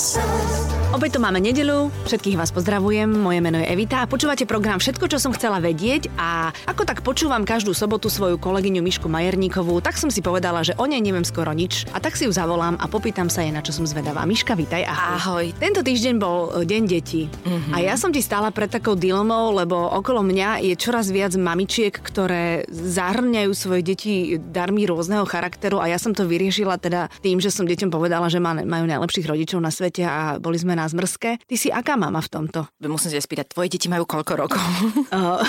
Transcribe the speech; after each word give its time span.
so 0.00 0.29
Opäť 0.90 1.14
tu 1.14 1.20
máme 1.22 1.38
nedelu, 1.38 1.86
všetkých 2.10 2.34
vás 2.34 2.50
pozdravujem, 2.50 3.06
moje 3.06 3.38
meno 3.38 3.62
je 3.62 3.70
Evita 3.70 4.02
a 4.02 4.10
počúvate 4.10 4.42
program 4.42 4.82
Všetko, 4.82 5.06
čo 5.06 5.22
som 5.22 5.30
chcela 5.30 5.62
vedieť 5.62 6.10
a 6.18 6.50
ako 6.66 6.82
tak 6.82 7.06
počúvam 7.06 7.46
každú 7.46 7.70
sobotu 7.78 8.10
svoju 8.10 8.42
kolegyňu 8.42 8.82
Mišku 8.82 9.06
Majerníkovú, 9.06 9.78
tak 9.78 9.94
som 9.94 10.10
si 10.10 10.18
povedala, 10.18 10.66
že 10.66 10.74
o 10.82 10.90
nej 10.90 10.98
neviem 10.98 11.22
skoro 11.22 11.54
nič 11.54 11.86
a 11.94 12.02
tak 12.02 12.18
si 12.18 12.26
ju 12.26 12.34
zavolám 12.34 12.74
a 12.82 12.90
popýtam 12.90 13.30
sa 13.30 13.46
jej, 13.46 13.54
na 13.54 13.62
čo 13.62 13.70
som 13.70 13.86
zvedavá. 13.86 14.26
Miška, 14.26 14.58
vítaj, 14.58 14.82
ahoj. 14.82 15.14
Ahoj. 15.14 15.44
Tento 15.62 15.86
týždeň 15.86 16.14
bol 16.18 16.50
e, 16.58 16.66
deň 16.66 16.82
detí 16.90 17.30
mm-hmm. 17.30 17.70
a 17.70 17.86
ja 17.86 17.94
som 17.94 18.10
ti 18.10 18.18
stála 18.18 18.50
pred 18.50 18.74
takou 18.74 18.98
dilmou, 18.98 19.54
lebo 19.54 19.78
okolo 19.94 20.26
mňa 20.26 20.66
je 20.66 20.74
čoraz 20.74 21.14
viac 21.14 21.38
mamičiek, 21.38 21.94
ktoré 21.94 22.66
zahrňajú 22.66 23.50
svoje 23.54 23.86
deti 23.86 24.42
darmi 24.42 24.90
rôzneho 24.90 25.22
charakteru 25.22 25.78
a 25.78 25.86
ja 25.86 26.02
som 26.02 26.18
to 26.18 26.26
vyriešila 26.26 26.82
teda 26.82 27.06
tým, 27.22 27.38
že 27.38 27.54
som 27.54 27.62
deťom 27.62 27.94
povedala, 27.94 28.26
že 28.26 28.42
majú 28.42 28.90
najlepších 28.90 29.30
rodičov 29.30 29.62
na 29.62 29.70
svete 29.70 30.02
a 30.02 30.42
boli 30.42 30.58
sme 30.58 30.79
na 30.80 30.88
zmrzke. 30.88 31.36
Ty 31.44 31.56
si 31.60 31.68
aká 31.68 32.00
mama 32.00 32.24
v 32.24 32.28
tomto? 32.32 32.64
Musím 32.80 33.12
sa 33.12 33.20
spýtať, 33.20 33.52
tvoje 33.52 33.68
deti 33.68 33.92
majú 33.92 34.08
koľko 34.08 34.32
rokov? 34.36 34.64
Uh, 35.10 35.42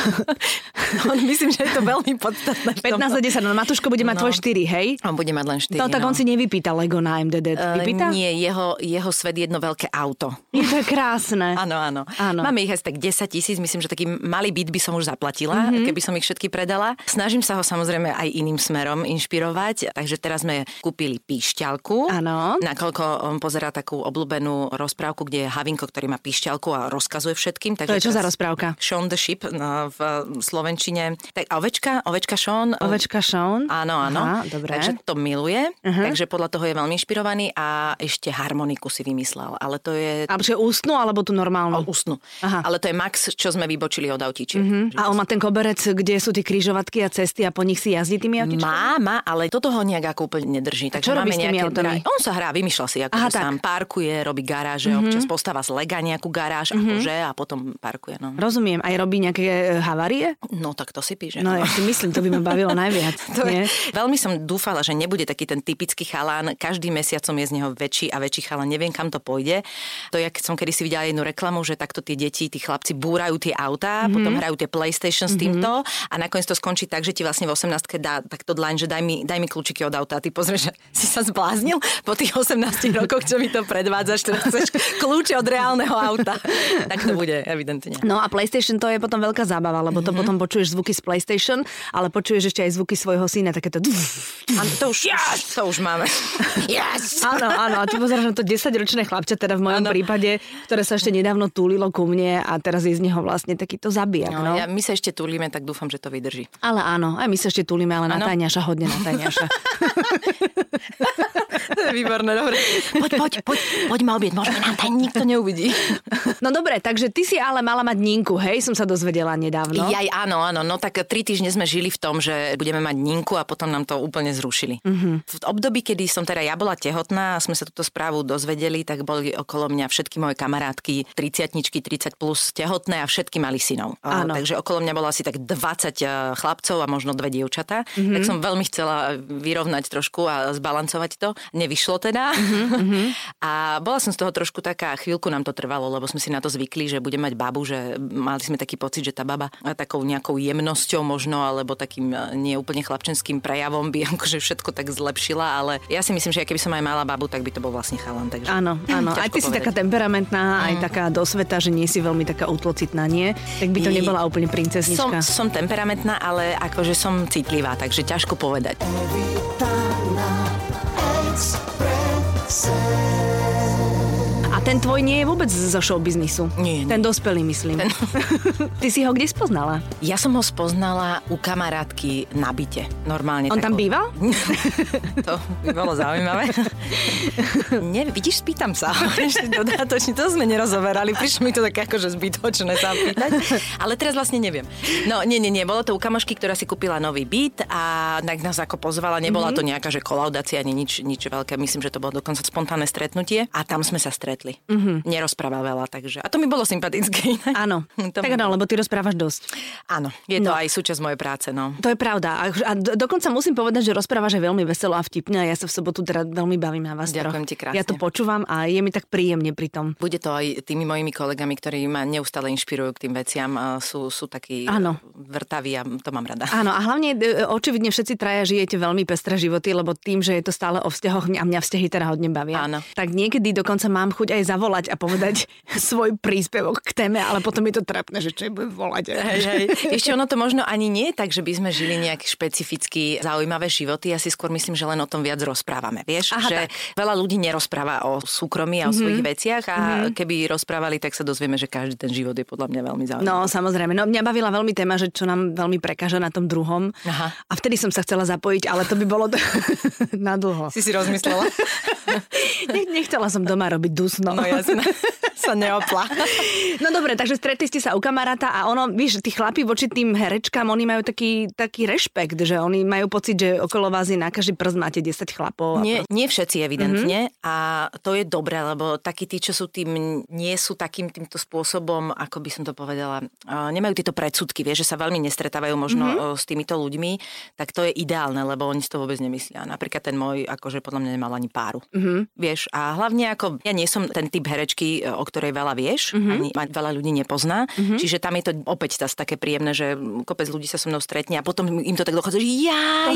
myslím, 1.30 1.54
že 1.54 1.62
je 1.62 1.72
to 1.78 1.86
veľmi 1.86 2.18
podstatné. 2.18 2.82
15 2.82 2.98
a 2.98 3.22
10, 3.22 3.46
no 3.46 3.54
Matuško 3.54 3.94
bude 3.94 4.02
mať 4.02 4.16
no, 4.18 4.22
tvoj 4.26 4.34
4, 4.42 4.74
hej? 4.74 4.88
On 5.06 5.14
bude 5.14 5.30
mať 5.30 5.46
len 5.46 5.60
4. 5.62 5.78
No 5.78 5.86
tak 5.86 6.02
no. 6.02 6.10
on 6.10 6.14
si 6.18 6.26
nevypýta 6.26 6.74
Lego 6.74 6.98
na 6.98 7.22
MDD. 7.22 7.54
Uh, 7.54 7.78
vypýta? 7.78 8.10
Nie, 8.10 8.34
jeho, 8.42 8.74
jeho 8.82 9.12
svet 9.14 9.38
je 9.38 9.46
jedno 9.46 9.62
veľké 9.62 9.94
auto. 9.94 10.34
Je 10.50 10.66
to 10.66 10.82
krásne. 10.82 11.54
áno, 11.62 11.78
áno, 11.78 12.02
áno. 12.18 12.42
Máme 12.42 12.66
ich 12.66 12.74
asi 12.74 12.82
tak 12.82 12.98
10 12.98 13.30
tisíc, 13.30 13.62
myslím, 13.62 13.86
že 13.86 13.92
taký 13.92 14.10
malý 14.10 14.50
byt 14.50 14.74
by 14.74 14.80
som 14.82 14.98
už 14.98 15.14
zaplatila, 15.14 15.70
mm-hmm. 15.70 15.86
keby 15.86 16.02
som 16.02 16.14
ich 16.18 16.26
všetky 16.26 16.50
predala. 16.50 16.98
Snažím 17.06 17.46
sa 17.46 17.54
ho 17.60 17.62
samozrejme 17.62 18.10
aj 18.10 18.28
iným 18.34 18.58
smerom 18.58 19.06
inšpirovať, 19.06 19.94
takže 19.94 20.18
teraz 20.18 20.42
sme 20.42 20.66
kúpili 20.82 21.22
píšťalku. 21.22 22.10
Áno. 22.10 22.58
Nakoľko 22.66 23.30
on 23.30 23.38
pozerá 23.38 23.70
takú 23.70 24.02
obľúbenú 24.02 24.74
rozprávku, 24.74 25.21
kde 25.26 25.46
je 25.46 25.50
Havinko, 25.50 25.86
ktorý 25.88 26.12
má 26.12 26.20
píšťalku 26.20 26.70
a 26.72 26.92
rozkazuje 26.92 27.36
všetkým. 27.36 27.80
Takže 27.80 27.92
to 27.92 27.98
je 27.98 28.06
čo 28.08 28.14
za 28.14 28.24
rozprávka? 28.26 28.76
Sean 28.78 29.08
the 29.08 29.20
Ship 29.20 29.42
no, 29.52 29.90
v 29.92 30.00
Slovenčine. 30.42 31.18
Tak 31.34 31.50
ovečka, 31.52 32.06
ovečka 32.06 32.36
Sean. 32.36 32.74
Ovečka 32.78 33.20
Sean? 33.24 33.68
Áno, 33.70 33.96
áno. 33.98 34.22
Aha, 34.22 34.40
dobre. 34.50 34.78
Takže 34.78 35.02
to 35.06 35.14
miluje, 35.18 35.70
uh-huh. 35.70 36.06
takže 36.12 36.26
podľa 36.26 36.50
toho 36.52 36.66
je 36.68 36.74
veľmi 36.78 36.94
inšpirovaný 36.98 37.54
a 37.56 37.94
ešte 37.98 38.32
harmoniku 38.32 38.90
si 38.90 39.02
vymyslel. 39.06 39.58
Ale 39.58 39.78
to 39.78 39.94
je... 39.94 40.26
A 40.26 40.36
že 40.42 40.58
ústnu 40.58 40.98
alebo 40.98 41.22
tú 41.22 41.32
normálnu? 41.32 41.86
O, 41.86 41.92
ústnu. 41.92 42.18
Aha. 42.42 42.66
Ale 42.66 42.82
to 42.82 42.90
je 42.90 42.96
max, 42.98 43.30
čo 43.38 43.54
sme 43.54 43.70
vybočili 43.70 44.10
od 44.10 44.22
autičiek. 44.22 44.62
Uh-huh. 44.62 44.90
A 44.98 45.12
on 45.12 45.16
má 45.16 45.26
ten 45.30 45.38
koberec, 45.38 45.78
kde 45.78 46.18
sú 46.18 46.34
tie 46.34 46.42
krížovatky 46.42 47.06
a 47.06 47.10
cesty 47.14 47.46
a 47.46 47.54
po 47.54 47.62
nich 47.62 47.78
si 47.78 47.94
jazdí 47.94 48.18
tými 48.18 48.42
autičkami? 48.42 48.66
Má, 48.66 48.98
má, 48.98 49.16
ale 49.22 49.52
toto 49.54 49.70
ho 49.70 49.82
nejak 49.86 50.18
ako 50.18 50.32
úplne 50.32 50.62
nedrží. 50.62 50.90
Takže 50.90 51.06
čo 51.06 51.14
robí 51.14 51.32
s 51.36 51.40
tými 51.40 51.62
autami? 51.62 52.02
On 52.02 52.20
sa 52.20 52.34
hrá, 52.34 52.50
vymýšľa 52.50 52.88
si, 52.90 53.00
ako 53.06 53.14
Aha, 53.14 53.30
sám 53.30 53.62
parkuje, 53.62 54.26
robí 54.26 54.42
garáže, 54.42 54.90
uh-huh. 54.92 55.11
Občas 55.12 55.28
postáva 55.28 55.60
z 55.60 55.76
lega 55.76 56.00
nejakú 56.00 56.32
garáž, 56.32 56.72
mm-hmm. 56.72 56.88
akože, 56.88 57.16
a 57.28 57.32
potom 57.36 57.76
parkuje. 57.76 58.16
No. 58.24 58.32
Rozumiem. 58.40 58.80
Aj 58.80 58.96
robí 58.96 59.20
nejaké 59.20 59.44
e, 59.44 59.84
havárie? 59.84 60.40
No 60.56 60.72
tak 60.72 60.96
to 60.96 61.04
si 61.04 61.20
píše. 61.20 61.44
No 61.44 61.60
ja 61.60 61.68
si 61.68 61.84
myslím, 61.84 62.16
to 62.16 62.24
by 62.24 62.40
ma 62.40 62.42
bavilo 62.42 62.72
najviac. 62.72 63.16
to 63.38 63.44
nie? 63.44 63.68
Je, 63.68 63.92
veľmi 63.92 64.16
som 64.16 64.40
dúfala, 64.48 64.80
že 64.80 64.96
nebude 64.96 65.28
taký 65.28 65.44
ten 65.44 65.60
typický 65.60 66.08
chalán. 66.08 66.56
Každý 66.56 66.88
mesiac 66.90 67.22
som 67.28 67.36
je 67.36 67.46
z 67.46 67.60
neho 67.60 67.76
väčší 67.76 68.08
a 68.10 68.24
väčší 68.24 68.48
chalán. 68.48 68.72
Neviem, 68.72 68.96
kam 68.96 69.12
to 69.12 69.20
pôjde. 69.20 69.68
To 70.16 70.18
je, 70.18 70.32
keď 70.32 70.44
som 70.48 70.56
kedy 70.56 70.72
si 70.72 70.82
videla 70.88 71.04
jednu 71.04 71.28
reklamu, 71.28 71.60
že 71.68 71.76
takto 71.76 72.00
tie 72.00 72.16
deti, 72.16 72.48
tí 72.48 72.60
chlapci 72.62 72.96
búrajú 72.96 73.36
tie 73.42 73.54
autá, 73.58 74.06
mm-hmm. 74.06 74.16
potom 74.16 74.34
hrajú 74.40 74.56
tie 74.56 74.70
PlayStation 74.72 75.28
s 75.28 75.36
týmto 75.36 75.84
mm-hmm. 75.84 76.14
a 76.14 76.16
nakoniec 76.22 76.48
to 76.48 76.56
skončí 76.56 76.88
tak, 76.88 77.04
že 77.04 77.12
ti 77.12 77.28
vlastne 77.28 77.50
v 77.50 77.54
18 77.54 78.00
dá 78.00 78.24
takto 78.24 78.56
dlaň, 78.56 78.86
že 78.86 78.88
daj 78.88 79.02
mi, 79.04 79.28
daj 79.28 79.40
mi 79.42 79.48
kľúčiky 79.50 79.84
od 79.84 79.94
auta. 79.94 80.18
A 80.18 80.24
ty 80.24 80.32
pozrieš, 80.32 80.70
že 80.70 80.74
si 81.00 81.06
sa 81.10 81.26
zbláznil 81.26 81.82
po 82.08 82.14
tých 82.16 82.34
18 82.34 82.62
rokoch, 82.96 83.28
čo 83.28 83.42
mi 83.42 83.52
to 83.52 83.66
predvádzaš, 83.66 84.22
teraz 84.28 84.42
chceš 84.48 84.70
kľúče 85.02 85.34
od 85.34 85.48
reálneho 85.50 85.98
auta. 85.98 86.38
tak 86.92 87.02
to 87.02 87.18
bude, 87.18 87.42
evidentne. 87.50 87.98
No 88.06 88.22
a 88.22 88.30
PlayStation 88.30 88.78
to 88.78 88.86
je 88.86 89.02
potom 89.02 89.18
veľká 89.18 89.50
zábava, 89.50 89.82
lebo 89.82 90.06
to 90.06 90.14
mm-hmm. 90.14 90.20
potom 90.22 90.36
počuješ 90.38 90.78
zvuky 90.78 90.94
z 90.94 91.02
PlayStation, 91.02 91.66
ale 91.90 92.14
počuješ 92.14 92.54
ešte 92.54 92.62
aj 92.62 92.78
zvuky 92.78 92.94
svojho 92.94 93.26
syna, 93.26 93.50
takéto... 93.50 93.82
A 93.82 94.62
to 94.78 94.94
už, 94.94 95.10
yes! 95.10 95.58
to 95.58 95.66
už 95.66 95.82
máme. 95.82 96.06
Yes! 96.70 97.26
Áno, 97.26 97.50
áno, 97.50 97.82
a 97.82 97.90
ty 97.90 97.98
pozeráš 97.98 98.30
na 98.30 98.36
to 98.38 98.46
10-ročné 98.46 99.10
chlapče, 99.10 99.42
teda 99.42 99.58
v 99.58 99.66
mojom 99.66 99.82
ano. 99.82 99.90
prípade, 99.90 100.38
ktoré 100.70 100.86
sa 100.86 101.02
ešte 101.02 101.10
nedávno 101.10 101.50
túlilo 101.50 101.90
ku 101.90 102.06
mne 102.06 102.46
a 102.46 102.54
teraz 102.62 102.86
je 102.86 102.94
z 102.94 103.02
neho 103.02 103.26
vlastne 103.26 103.58
takýto 103.58 103.90
zabijak. 103.90 104.30
No, 104.30 104.46
no. 104.46 104.54
Ja, 104.54 104.70
my 104.70 104.82
sa 104.84 104.94
ešte 104.94 105.16
túlime, 105.16 105.50
tak 105.50 105.66
dúfam, 105.66 105.90
že 105.90 105.98
to 105.98 106.14
vydrží. 106.14 106.46
Ale 106.62 106.84
áno, 106.84 107.18
aj 107.18 107.26
my 107.26 107.38
sa 107.40 107.50
ešte 107.50 107.66
túlime, 107.66 107.98
ale 107.98 108.12
ano. 108.12 108.22
na 108.22 108.30
tajňaša, 108.30 108.62
hodne 108.68 108.86
na 108.86 109.00
tajňaša. 109.02 109.46
Výborné, 111.96 112.32
dobre. 112.36 112.56
Poď, 112.96 113.12
poď, 113.18 113.34
poď, 113.44 113.60
poď 113.88 114.00
ma 114.04 114.16
obieť, 114.20 114.34
môžeme 114.36 114.60
tam 114.62 114.76
nikto 114.94 115.24
neuvidí. 115.24 115.72
No 116.44 116.50
dobre, 116.50 116.82
takže 116.82 117.14
ty 117.14 117.24
si 117.24 117.38
ale 117.38 117.62
mala 117.62 117.86
mať 117.86 117.98
Ninku, 117.98 118.36
hej, 118.38 118.66
som 118.66 118.74
sa 118.74 118.84
dozvedela 118.84 119.34
nedávno. 119.38 119.90
Jaj, 119.90 120.08
áno, 120.12 120.42
áno, 120.42 120.62
no 120.66 120.76
tak 120.82 121.06
tri 121.06 121.22
týždne 121.22 121.54
sme 121.54 121.70
žili 121.70 121.94
v 121.94 122.00
tom, 122.02 122.20
že 122.20 122.56
budeme 122.58 122.82
mať 122.82 122.96
Ninku 122.98 123.38
a 123.38 123.46
potom 123.46 123.70
nám 123.70 123.86
to 123.86 124.02
úplne 124.02 124.34
zrušili. 124.34 124.82
Mm-hmm. 124.82 125.16
V 125.28 125.36
období, 125.46 125.86
kedy 125.86 126.06
som 126.10 126.26
teda 126.28 126.42
ja 126.44 126.58
bola 126.58 126.74
tehotná 126.76 127.38
a 127.38 127.44
sme 127.44 127.54
sa 127.54 127.64
túto 127.64 127.86
správu 127.86 128.26
dozvedeli, 128.26 128.82
tak 128.82 129.06
boli 129.06 129.32
okolo 129.32 129.70
mňa 129.72 129.86
všetky 129.88 130.18
moje 130.18 130.36
kamarátky, 130.38 131.14
30 131.14 131.54
30 131.56 132.18
plus 132.18 132.52
tehotné 132.52 133.04
a 133.04 133.06
všetky 133.08 133.38
mali 133.38 133.58
synov. 133.62 133.98
Áno. 134.02 134.34
Takže 134.36 134.58
okolo 134.60 134.82
mňa 134.84 134.94
bolo 134.96 135.08
asi 135.10 135.22
tak 135.22 135.42
20 135.42 135.48
e, 135.48 136.06
chlapcov 136.38 136.78
a 136.82 136.88
možno 136.88 137.12
dve 137.14 137.30
dievčatá. 137.30 137.84
Mm-hmm. 137.84 138.16
Tak 138.18 138.22
som 138.26 138.38
veľmi 138.44 138.64
chcela 138.68 139.16
vyrovnať 139.20 139.84
trošku 139.92 140.26
a 140.28 140.56
zbalancovať 140.56 141.12
to. 141.18 141.30
Nevyšlo 141.56 142.02
teda. 142.02 142.34
Mm-hmm. 142.34 143.06
a 143.48 143.52
bola 143.84 144.00
som 144.00 144.12
z 144.12 144.20
toho 144.20 144.32
trošku 144.32 144.60
taká, 144.82 144.98
chvíľku 144.98 145.30
nám 145.30 145.46
to 145.46 145.54
trvalo, 145.54 145.94
lebo 145.94 146.10
sme 146.10 146.18
si 146.18 146.34
na 146.34 146.42
to 146.42 146.50
zvykli, 146.50 146.90
že 146.90 146.98
bude 146.98 147.22
mať 147.22 147.38
babu, 147.38 147.62
že 147.62 148.02
mali 148.02 148.42
sme 148.42 148.58
taký 148.58 148.82
pocit, 148.82 149.06
že 149.06 149.14
tá 149.14 149.22
baba 149.22 149.54
takou 149.78 150.02
nejakou 150.02 150.42
jemnosťou 150.42 151.06
možno, 151.06 151.46
alebo 151.46 151.78
takým 151.78 152.10
e, 152.10 152.34
neúplne 152.34 152.82
chlapčenským 152.82 153.46
prejavom 153.46 153.94
by 153.94 154.06
akože 154.18 154.42
všetko 154.42 154.74
tak 154.74 154.90
zlepšila, 154.90 155.62
ale 155.62 155.78
ja 155.86 156.02
si 156.02 156.18
myslím, 156.18 156.34
že 156.34 156.50
keby 156.50 156.58
som 156.58 156.74
aj 156.74 156.82
mala 156.82 157.06
babu, 157.06 157.30
tak 157.30 157.46
by 157.46 157.54
to 157.54 157.62
bol 157.62 157.70
vlastne 157.70 158.02
chalan. 158.02 158.34
Takže 158.34 158.50
áno, 158.50 158.82
áno. 158.98 159.14
Aj 159.14 159.30
ty 159.30 159.38
povedať. 159.38 159.54
si 159.54 159.58
taká 159.62 159.72
temperamentná, 159.78 160.42
mm. 160.42 160.66
aj 160.66 160.74
taká 160.82 161.04
dosveta, 161.14 161.62
že 161.62 161.70
nie 161.70 161.86
si 161.86 162.02
veľmi 162.02 162.26
taká 162.26 162.50
utlocitná, 162.50 163.06
nie? 163.06 163.38
Tak 163.62 163.70
by 163.70 163.80
to 163.86 163.94
I... 163.94 164.02
nebola 164.02 164.26
úplne 164.26 164.50
princeznička. 164.50 165.22
Som, 165.22 165.46
som 165.46 165.48
temperamentná, 165.54 166.18
ale 166.18 166.58
akože 166.58 166.98
som 166.98 167.30
citlivá, 167.30 167.78
takže 167.78 168.02
ťažko 168.02 168.34
povedať. 168.34 168.82
Ten 174.72 174.80
tvoj 174.80 175.04
nie 175.04 175.20
je 175.20 175.28
vôbec 175.28 175.52
zo 175.52 175.84
showbiznisu. 175.84 176.48
Nie. 176.56 176.88
Ten 176.88 177.04
dospelý, 177.04 177.44
myslím. 177.44 177.84
Ten... 177.84 177.92
Ty 178.80 178.88
si 178.88 179.04
ho 179.04 179.12
kde 179.12 179.28
spoznala? 179.28 179.84
Ja 180.00 180.16
som 180.16 180.32
ho 180.32 180.40
spoznala 180.40 181.20
u 181.28 181.36
kamarátky 181.36 182.32
na 182.40 182.56
byte. 182.56 182.88
Normálne. 183.04 183.52
On 183.52 183.60
tam 183.60 183.76
býval? 183.76 184.16
to 185.28 185.36
by 185.68 185.76
bolo 185.76 185.92
zaujímavé. 185.92 186.56
Nie, 187.92 188.08
vidíš, 188.16 188.48
spýtam 188.48 188.72
sa. 188.72 188.96
Ešte 189.20 189.52
dodatočne, 189.52 190.16
to 190.16 190.32
sme 190.32 190.48
nerozoberali. 190.48 191.20
Prišlo 191.20 191.42
mi 191.44 191.52
to 191.52 191.60
tak 191.68 191.92
akože 191.92 192.16
zbytočné 192.16 192.72
sa 192.80 192.96
pýtať. 192.96 193.44
Ale 193.76 194.00
teraz 194.00 194.16
vlastne 194.16 194.40
neviem. 194.40 194.64
No, 195.04 195.20
nie, 195.28 195.44
nie, 195.44 195.52
nie. 195.52 195.68
Bolo 195.68 195.84
to 195.84 195.92
u 195.92 196.00
kamošky, 196.00 196.32
ktorá 196.40 196.56
si 196.56 196.64
kúpila 196.64 196.96
nový 196.96 197.28
byt 197.28 197.68
a 197.68 197.84
tak 198.24 198.40
nás 198.40 198.56
ako 198.56 198.80
pozvala. 198.80 199.20
Nebola 199.20 199.52
mm-hmm. 199.52 199.60
to 199.60 199.68
nejaká, 199.68 199.92
že 199.92 200.00
kolaudácia, 200.00 200.64
ani 200.64 200.72
nič, 200.72 201.04
nič 201.04 201.28
veľké. 201.28 201.60
Myslím, 201.60 201.84
že 201.84 201.92
to 201.92 202.00
bolo 202.00 202.24
dokonca 202.24 202.40
spontánne 202.40 202.88
stretnutie. 202.88 203.52
A 203.52 203.68
tam 203.68 203.84
sme 203.84 204.00
sa 204.00 204.16
stretli. 204.16 204.61
Mm-hmm. 204.68 205.08
Nerozpráva 205.08 205.60
veľa, 205.66 205.86
takže... 205.88 206.20
A 206.22 206.28
to 206.30 206.38
mi 206.38 206.46
bolo 206.50 206.66
sympatické. 206.68 207.40
Áno, 207.56 207.88
to 208.14 208.20
tak 208.22 208.34
áno, 208.36 208.54
lebo 208.54 208.66
ty 208.66 208.78
rozprávaš 208.78 209.16
dosť. 209.18 209.42
Áno, 209.90 210.10
je 210.30 210.40
to 210.42 210.52
no. 210.52 210.58
aj 210.58 210.68
súčasť 210.70 211.00
mojej 211.02 211.20
práce, 211.20 211.50
no. 211.50 211.76
To 211.82 211.90
je 211.92 211.98
pravda. 211.98 212.42
A, 212.42 212.46
a 212.50 212.72
dokonca 212.78 213.28
musím 213.34 213.58
povedať, 213.58 213.92
že 213.92 213.98
rozprávaš 213.98 214.38
aj 214.38 214.44
veľmi 214.46 214.64
veselo 214.68 214.96
a 214.98 215.04
vtipne 215.04 215.42
a 215.42 215.46
ja 215.48 215.56
sa 215.58 215.66
v 215.68 215.74
sobotu 215.74 216.06
teda 216.06 216.28
veľmi 216.28 216.58
bavím 216.58 216.86
na 216.86 216.94
vás. 216.94 217.12
Ďakujem 217.12 217.46
ti 217.48 217.56
krásne. 217.58 217.78
Ja 217.78 217.86
to 217.86 217.98
počúvam 217.98 218.48
a 218.48 218.68
je 218.68 218.80
mi 218.80 218.92
tak 218.94 219.08
príjemne 219.08 219.52
pri 219.52 219.68
tom. 219.72 219.86
Bude 220.00 220.18
to 220.18 220.34
aj 220.34 220.66
tými 220.66 220.88
mojimi 220.88 221.12
kolegami, 221.14 221.54
ktorí 221.58 221.86
ma 221.88 222.08
neustále 222.08 222.50
inšpirujú 222.54 222.92
k 222.98 223.02
tým 223.08 223.14
veciam. 223.14 223.52
Sú, 223.84 224.10
sú 224.10 224.26
takí 224.32 224.66
áno. 224.66 224.98
vrtaví 225.14 225.76
a 225.78 225.84
to 225.86 226.10
mám 226.10 226.26
rada. 226.26 226.48
Áno, 226.52 226.72
a 226.72 226.80
hlavne 226.82 227.16
e, 227.16 227.46
očividne 227.46 227.94
všetci 227.94 228.16
traja 228.16 228.48
žijete 228.48 228.76
veľmi 228.80 229.04
pestré 229.06 229.38
životy, 229.38 229.76
lebo 229.76 229.94
tým, 229.94 230.24
že 230.24 230.38
je 230.40 230.44
to 230.44 230.54
stále 230.54 230.80
o 230.82 230.90
vzťahoch 230.90 231.30
a 231.32 231.44
mňa 231.44 231.60
vzťahy 231.62 231.88
teda 231.92 232.06
hodne 232.10 232.30
bavia. 232.32 232.66
Áno. 232.66 232.80
Tak 232.96 233.14
niekedy 233.14 233.54
dokonca 233.54 233.88
mám 233.92 234.10
chuť 234.12 234.34
aj 234.36 234.41
aj 234.42 234.46
zavolať 234.50 234.86
a 234.90 234.96
povedať 234.98 235.46
svoj 235.90 236.18
príspevok 236.18 236.82
k 236.82 236.92
téme, 236.92 237.22
ale 237.22 237.40
potom 237.40 237.62
je 237.70 237.80
to 237.80 237.84
trapné, 237.86 238.18
že 238.20 238.34
čo 238.34 238.50
je 238.50 238.52
budem 238.52 238.74
volať. 238.74 239.14
Hej, 239.14 239.42
hej. 239.46 239.64
Ešte 239.94 240.10
ono 240.12 240.26
to 240.26 240.36
možno 240.36 240.66
ani 240.66 240.90
nie 240.90 241.14
je 241.14 241.16
tak, 241.16 241.30
že 241.30 241.46
by 241.46 241.54
sme 241.54 241.70
žili 241.70 242.02
nejak 242.02 242.26
špecificky 242.26 243.22
zaujímavé 243.22 243.70
životy. 243.70 244.12
Ja 244.12 244.20
si 244.20 244.34
skôr 244.34 244.50
myslím, 244.50 244.74
že 244.74 244.90
len 244.90 244.98
o 245.00 245.08
tom 245.08 245.22
viac 245.22 245.38
rozprávame. 245.46 246.02
Vieš, 246.04 246.36
Aha, 246.36 246.50
že 246.50 246.58
tak. 246.66 246.98
veľa 246.98 247.14
ľudí 247.16 247.38
nerozpráva 247.38 248.10
o 248.10 248.20
súkromí 248.20 248.82
a 248.82 248.90
o 248.90 248.90
mm-hmm. 248.90 248.98
svojich 248.98 249.22
veciach 249.22 249.64
a 249.70 249.78
mm-hmm. 249.78 250.14
keby 250.18 250.36
rozprávali, 250.50 250.98
tak 250.98 251.14
sa 251.14 251.22
dozvieme, 251.22 251.56
že 251.56 251.70
každý 251.70 251.96
ten 251.96 252.10
život 252.10 252.34
je 252.34 252.46
podľa 252.48 252.68
mňa 252.74 252.82
veľmi 252.82 253.06
zaujímavý. 253.06 253.30
No, 253.30 253.46
samozrejme. 253.46 253.94
No, 253.94 254.10
mňa 254.10 254.22
bavila 254.26 254.50
veľmi 254.50 254.74
téma, 254.74 254.98
že 254.98 255.14
čo 255.14 255.30
nám 255.30 255.54
veľmi 255.54 255.78
prekáža 255.78 256.18
na 256.18 256.34
tom 256.34 256.50
druhom. 256.50 256.90
Aha. 257.06 257.30
A 257.30 257.54
vtedy 257.54 257.78
som 257.78 257.94
sa 257.94 258.02
chcela 258.02 258.26
zapojiť, 258.26 258.66
ale 258.72 258.88
to 258.88 258.98
by 258.98 259.06
bolo 259.06 259.26
na 260.18 260.40
dlho. 260.40 260.72
Si 260.72 260.82
si 260.82 260.90
rozmyslela? 260.96 261.46
Nechcela 262.96 263.28
som 263.28 263.44
doma 263.46 263.70
robiť 263.70 263.92
dusno 263.92 264.31
No 264.36 264.44
ja 264.44 264.60
som 264.64 264.80
sa 265.46 265.54
neopla. 265.58 266.06
No 266.78 266.94
dobre, 266.94 267.18
takže 267.18 267.36
stretli 267.36 267.66
ste 267.66 267.82
sa 267.82 267.98
u 267.98 268.02
kamaráta 268.02 268.54
a 268.54 268.70
ono, 268.70 268.94
víš, 268.94 269.20
tí 269.26 269.34
chlapi 269.34 269.66
voči 269.66 269.90
tým 269.90 270.14
herečkám, 270.14 270.70
oni 270.70 270.86
majú 270.86 271.02
taký, 271.02 271.50
taký 271.52 271.90
rešpekt, 271.90 272.38
že 272.38 272.62
oni 272.62 272.86
majú 272.86 273.10
pocit, 273.10 273.42
že 273.42 273.58
okolo 273.58 273.90
vás 273.90 274.14
je 274.14 274.22
na 274.22 274.30
každý 274.30 274.54
prst 274.54 274.78
máte 274.78 275.00
10 275.02 275.26
chlapov. 275.34 275.82
Nie, 275.82 276.06
nie 276.14 276.30
všetci 276.30 276.62
evidentne 276.62 277.34
mm-hmm. 277.34 277.42
a 277.42 277.56
to 278.06 278.14
je 278.14 278.24
dobré, 278.24 278.62
lebo 278.62 279.02
takí 279.02 279.26
tí, 279.26 279.42
čo 279.42 279.52
sú 279.52 279.66
tým, 279.68 280.22
nie 280.30 280.56
sú 280.62 280.78
takým 280.78 281.10
týmto 281.10 281.42
spôsobom, 281.42 282.14
ako 282.14 282.38
by 282.38 282.50
som 282.54 282.64
to 282.64 282.78
povedala, 282.78 283.26
nemajú 283.50 283.98
tieto 283.98 284.14
predsudky, 284.14 284.62
vieš, 284.62 284.86
že 284.86 284.94
sa 284.94 285.02
veľmi 285.02 285.18
nestretávajú 285.26 285.74
možno 285.74 286.06
mm-hmm. 286.06 286.38
s 286.38 286.44
týmito 286.46 286.78
ľuďmi, 286.78 287.12
tak 287.58 287.74
to 287.74 287.90
je 287.90 287.92
ideálne, 287.96 288.46
lebo 288.46 288.70
oni 288.70 288.86
si 288.86 288.90
to 288.92 289.02
vôbec 289.02 289.18
nemyslia. 289.18 289.66
Napríklad 289.66 290.06
ten 290.06 290.16
môj, 290.18 290.46
akože 290.46 290.86
podľa 290.86 291.02
mňa 291.02 291.12
nemal 291.18 291.34
ani 291.34 291.50
páru. 291.50 291.82
Mm-hmm. 291.90 292.20
Vieš, 292.38 292.70
a 292.70 292.94
hlavne 292.94 293.34
ako, 293.34 293.64
ja 293.66 293.74
nie 293.74 293.90
som 293.90 294.06
ten 294.06 294.21
typ 294.28 294.46
herečky, 294.46 295.08
o 295.08 295.24
ktorej 295.24 295.56
veľa 295.56 295.74
vieš, 295.74 296.14
mm-hmm. 296.14 296.54
ani 296.54 296.70
veľa 296.70 296.92
ľudí 296.94 297.12
nepozná, 297.16 297.66
mm-hmm. 297.72 297.98
čiže 297.98 298.18
tam 298.20 298.36
je 298.38 298.44
to 298.46 298.52
opäť 298.68 299.02
tas 299.02 299.16
také 299.16 299.40
príjemné, 299.40 299.72
že 299.72 299.96
kopec 300.28 300.52
ľudí 300.52 300.68
sa 300.68 300.78
so 300.78 300.92
mnou 300.92 301.00
stretne 301.00 301.40
a 301.40 301.44
potom 301.46 301.80
im 301.80 301.96
to 301.96 302.04
tak 302.04 302.14
dochádza, 302.14 302.44
že 302.44 302.50
jaj, 302.68 303.16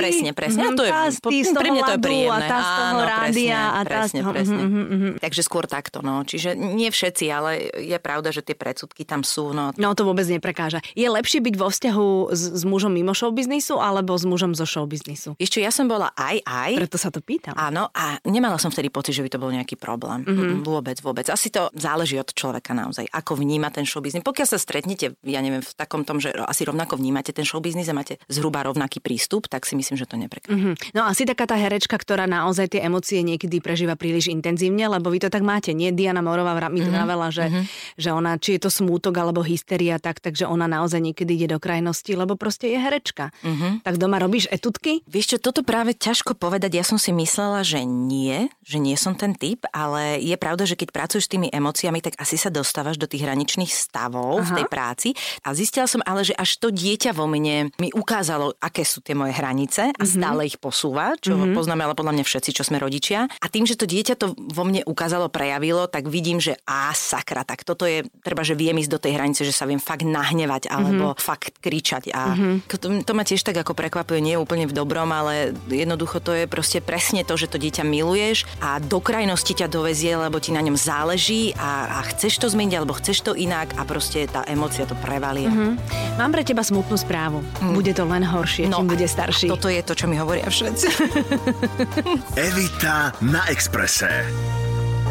presne, 0.00 0.30
presne. 0.32 0.62
Mm-hmm. 0.66 0.74
A 0.74 0.78
to 0.78 0.84
je, 0.88 0.92
po, 1.20 1.28
pre 1.60 1.68
mňa 1.70 1.82
to 1.82 1.92
je 1.92 2.00
príjemné. 2.02 2.46
A 2.46 2.50
tá 2.50 2.58
z 2.58 2.70
toho 2.72 2.88
Áno, 2.88 3.04
rádia 3.04 3.28
presne, 3.28 3.52
a 3.52 3.80
tá 3.82 3.84
presne, 3.84 4.18
z 4.18 4.22
toho... 4.22 4.32
presne. 4.32 4.60
Mm-hmm, 4.62 4.84
mm-hmm. 4.88 5.12
Takže 5.20 5.42
skôr 5.44 5.64
takto, 5.68 5.98
no. 6.00 6.14
Čiže 6.24 6.56
nie 6.56 6.88
všetci, 6.88 7.24
ale 7.28 7.50
je 7.76 7.98
pravda, 8.00 8.32
že 8.32 8.40
tie 8.40 8.56
predsudky 8.56 9.04
tam 9.04 9.26
sú, 9.26 9.52
no. 9.52 9.74
No 9.76 9.92
to 9.92 10.06
vôbec 10.06 10.24
neprekáža. 10.30 10.80
Je 10.96 11.06
lepšie 11.06 11.44
byť 11.44 11.54
vo 11.58 11.68
vzťahu 11.68 12.08
s, 12.32 12.42
s 12.56 12.62
mužom 12.62 12.94
mimo 12.94 13.12
showbiznisu 13.12 13.76
alebo 13.76 14.14
s 14.16 14.24
mužom 14.24 14.54
zo 14.56 14.64
showbiznisu? 14.64 15.36
Ešte 15.36 15.60
ja 15.60 15.74
som 15.74 15.90
bola 15.90 16.14
aj, 16.14 16.40
aj. 16.46 16.70
Preto 16.78 16.96
sa 16.96 17.10
to 17.10 17.20
pýtam. 17.20 17.52
Áno, 17.58 17.90
a 17.92 18.16
nemala 18.24 18.56
som 18.56 18.70
vtedy 18.70 18.88
pocit, 18.88 19.16
že 19.16 19.24
by 19.26 19.30
to 19.32 19.42
bol 19.42 19.50
nejaký 19.50 19.76
problém. 19.76 20.24
Mm-hmm. 20.32 20.64
Vôbec, 20.64 20.98
vôbec. 21.04 21.26
Asi 21.28 21.52
to 21.52 21.68
záleží 21.76 22.16
od 22.16 22.32
človeka 22.32 22.72
naozaj, 22.72 23.06
ako 23.12 23.38
vníma 23.38 23.68
ten 23.68 23.84
showbiznis. 23.84 24.24
Pokiaľ 24.24 24.46
sa 24.48 24.58
stretnete, 24.58 25.14
ja 25.22 25.40
neviem, 25.44 25.60
v 25.60 25.72
takom 25.76 26.02
tom, 26.02 26.18
že 26.18 26.32
asi 26.32 26.64
rovnako 26.64 26.96
vnímate 26.96 27.30
ten 27.36 27.44
showbiznis 27.44 27.88
a 27.90 27.94
máte 27.96 28.16
zhruba 28.26 28.64
rovnaký 28.64 29.04
prístup, 29.04 29.46
tak 29.46 29.68
si 29.68 29.76
myslím, 29.76 30.00
že 30.00 30.08
to 30.08 30.16
neprekáža. 30.16 30.56
Mm-hmm. 30.56 30.94
No 30.96 31.04
asi 31.04 31.28
taká 31.28 31.44
tá 31.44 31.56
herečka, 31.58 31.94
ktorá 31.98 32.24
naozaj 32.24 32.76
tie 32.76 32.80
emócie 32.84 33.20
niekedy 33.20 33.60
prežíva 33.60 33.94
príliš 33.98 34.32
intenzívne, 34.32 34.88
lebo 34.88 35.12
vy 35.12 35.22
to 35.22 35.28
tak 35.28 35.44
máte. 35.44 35.76
Nie 35.76 35.92
Diana 35.92 36.24
Morová 36.24 36.56
mi 36.72 36.80
mm-hmm. 36.80 37.32
že, 37.34 37.44
mm-hmm. 37.48 37.64
že 37.98 38.08
ona, 38.14 38.38
či 38.38 38.56
je 38.56 38.60
to 38.64 38.70
smútok 38.70 39.14
alebo 39.18 39.42
hysteria, 39.44 39.98
tak, 39.98 40.22
takže 40.22 40.48
ona 40.48 40.64
naozaj 40.70 41.02
niekedy 41.02 41.36
ide 41.36 41.48
do 41.52 41.58
krajnosti, 41.58 42.12
lebo 42.14 42.38
proste 42.38 42.70
je 42.70 42.78
herečka. 42.78 43.34
Mm-hmm. 43.42 43.84
Tak 43.84 43.94
doma 43.98 44.22
robíš 44.22 44.46
etutky? 44.48 45.02
Vieš 45.10 45.36
čo, 45.36 45.38
toto 45.42 45.66
práve 45.66 45.92
ťažko 45.98 46.38
povedať. 46.38 46.78
Ja 46.78 46.84
som 46.86 46.96
si 46.96 47.10
myslela, 47.10 47.66
že 47.66 47.82
nie, 47.82 48.48
že 48.62 48.78
nie 48.78 48.94
som 48.94 49.18
ten 49.18 49.34
typ, 49.34 49.66
ale 49.74 50.21
je 50.22 50.36
pravda, 50.38 50.64
že 50.64 50.78
keď 50.78 50.94
pracuješ 50.94 51.26
s 51.26 51.32
tými 51.34 51.50
emóciami, 51.50 51.98
tak 51.98 52.14
asi 52.22 52.38
sa 52.38 52.48
dostávaš 52.48 52.96
do 52.96 53.10
tých 53.10 53.26
hraničných 53.26 53.68
stavov 53.68 54.40
Aha. 54.40 54.46
v 54.46 54.50
tej 54.62 54.66
práci. 54.70 55.08
A 55.42 55.52
zistila 55.52 55.90
som 55.90 56.00
ale, 56.06 56.22
že 56.22 56.34
až 56.38 56.62
to 56.62 56.70
dieťa 56.70 57.10
vo 57.12 57.26
mne 57.26 57.74
mi 57.82 57.90
ukázalo, 57.90 58.54
aké 58.62 58.86
sú 58.86 59.02
tie 59.02 59.18
moje 59.18 59.34
hranice 59.34 59.90
a 59.90 59.92
mm-hmm. 59.92 60.06
stále 60.06 60.46
ich 60.46 60.56
posúva, 60.62 61.18
čo 61.18 61.34
mm-hmm. 61.34 61.56
poznáme 61.56 61.82
ale 61.82 61.98
podľa 61.98 62.14
mňa 62.20 62.24
všetci, 62.24 62.50
čo 62.54 62.62
sme 62.62 62.78
rodičia. 62.78 63.26
A 63.26 63.46
tým, 63.50 63.66
že 63.66 63.74
to 63.74 63.90
dieťa 63.90 64.14
to 64.14 64.32
vo 64.38 64.62
mne 64.62 64.86
ukázalo, 64.86 65.26
prejavilo, 65.32 65.90
tak 65.90 66.06
vidím, 66.06 66.38
že 66.38 66.54
á, 66.68 66.94
sakra, 66.94 67.42
tak 67.42 67.66
toto 67.66 67.84
je, 67.88 68.06
treba, 68.22 68.46
že 68.46 68.54
viem 68.54 68.78
ísť 68.78 68.92
do 68.92 69.02
tej 69.02 69.18
hranice, 69.18 69.42
že 69.42 69.54
sa 69.54 69.66
viem 69.66 69.82
fakt 69.82 70.06
nahnevať 70.06 70.70
alebo 70.70 71.12
mm-hmm. 71.12 71.22
fakt 71.22 71.58
kričať. 71.58 72.14
A 72.14 72.22
mm-hmm. 72.36 72.54
to, 72.70 72.86
to 73.02 73.12
ma 73.16 73.26
tiež 73.26 73.42
tak 73.42 73.58
ako 73.58 73.74
prekvapuje, 73.74 74.22
nie 74.22 74.38
úplne 74.38 74.70
v 74.70 74.76
dobrom, 74.76 75.10
ale 75.10 75.56
jednoducho 75.66 76.22
to 76.22 76.32
je 76.36 76.44
proste 76.46 76.78
presne 76.84 77.26
to, 77.26 77.34
že 77.34 77.50
to 77.50 77.58
dieťa 77.58 77.82
miluješ 77.82 78.44
a 78.60 78.78
do 78.78 79.00
krajnosti 79.02 79.56
ťa 79.56 79.66
dovezie, 79.72 80.11
lebo 80.16 80.40
ti 80.40 80.50
na 80.54 80.62
ňom 80.64 80.76
záleží 80.78 81.52
a, 81.56 82.00
a 82.00 82.06
chceš 82.12 82.42
to 82.42 82.46
zmeniť 82.48 82.74
alebo 82.78 82.96
chceš 82.96 83.24
to 83.24 83.32
inak 83.36 83.74
a 83.76 83.82
proste 83.84 84.28
tá 84.28 84.46
emocia 84.48 84.88
to 84.88 84.96
prevalie. 84.98 85.48
Mm-hmm. 85.48 85.72
Mám 86.20 86.30
pre 86.32 86.42
teba 86.42 86.62
smutnú 86.64 86.96
správu. 86.96 87.44
Mm. 87.60 87.74
Bude 87.76 87.92
to 87.92 88.04
len 88.06 88.24
horšie, 88.24 88.68
no, 88.68 88.80
čím 88.80 88.88
bude 88.92 89.06
starší. 89.08 89.46
Toto 89.48 89.68
je 89.68 89.82
to, 89.84 89.92
čo 89.96 90.06
mi 90.06 90.16
hovoria 90.16 90.48
všetci. 90.48 90.86
Evita 92.48 93.12
na 93.24 93.42
Exprese. 93.48 94.61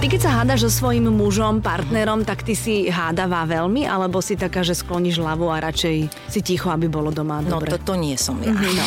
Ty 0.01 0.09
keď 0.09 0.21
sa 0.25 0.33
hádaš 0.42 0.65
so 0.65 0.81
svojím 0.81 1.13
mužom, 1.13 1.62
partnerom, 1.62 2.25
tak 2.25 2.42
ty 2.42 2.57
si 2.57 2.89
hádavá 2.89 3.45
veľmi, 3.45 3.86
alebo 3.86 4.18
si 4.18 4.33
taká, 4.33 4.65
že 4.65 4.74
skloníš 4.74 5.21
hlavu 5.21 5.45
a 5.53 5.62
radšej 5.62 6.09
si 6.25 6.39
ticho, 6.42 6.74
aby 6.74 6.89
bolo 6.89 7.13
doma 7.13 7.38
no, 7.45 7.62
dobre? 7.62 7.69
No 7.69 7.77
to, 7.77 7.94
to 7.94 7.95
nie 8.01 8.18
som 8.18 8.42
ja. 8.42 8.50
No. 8.50 8.86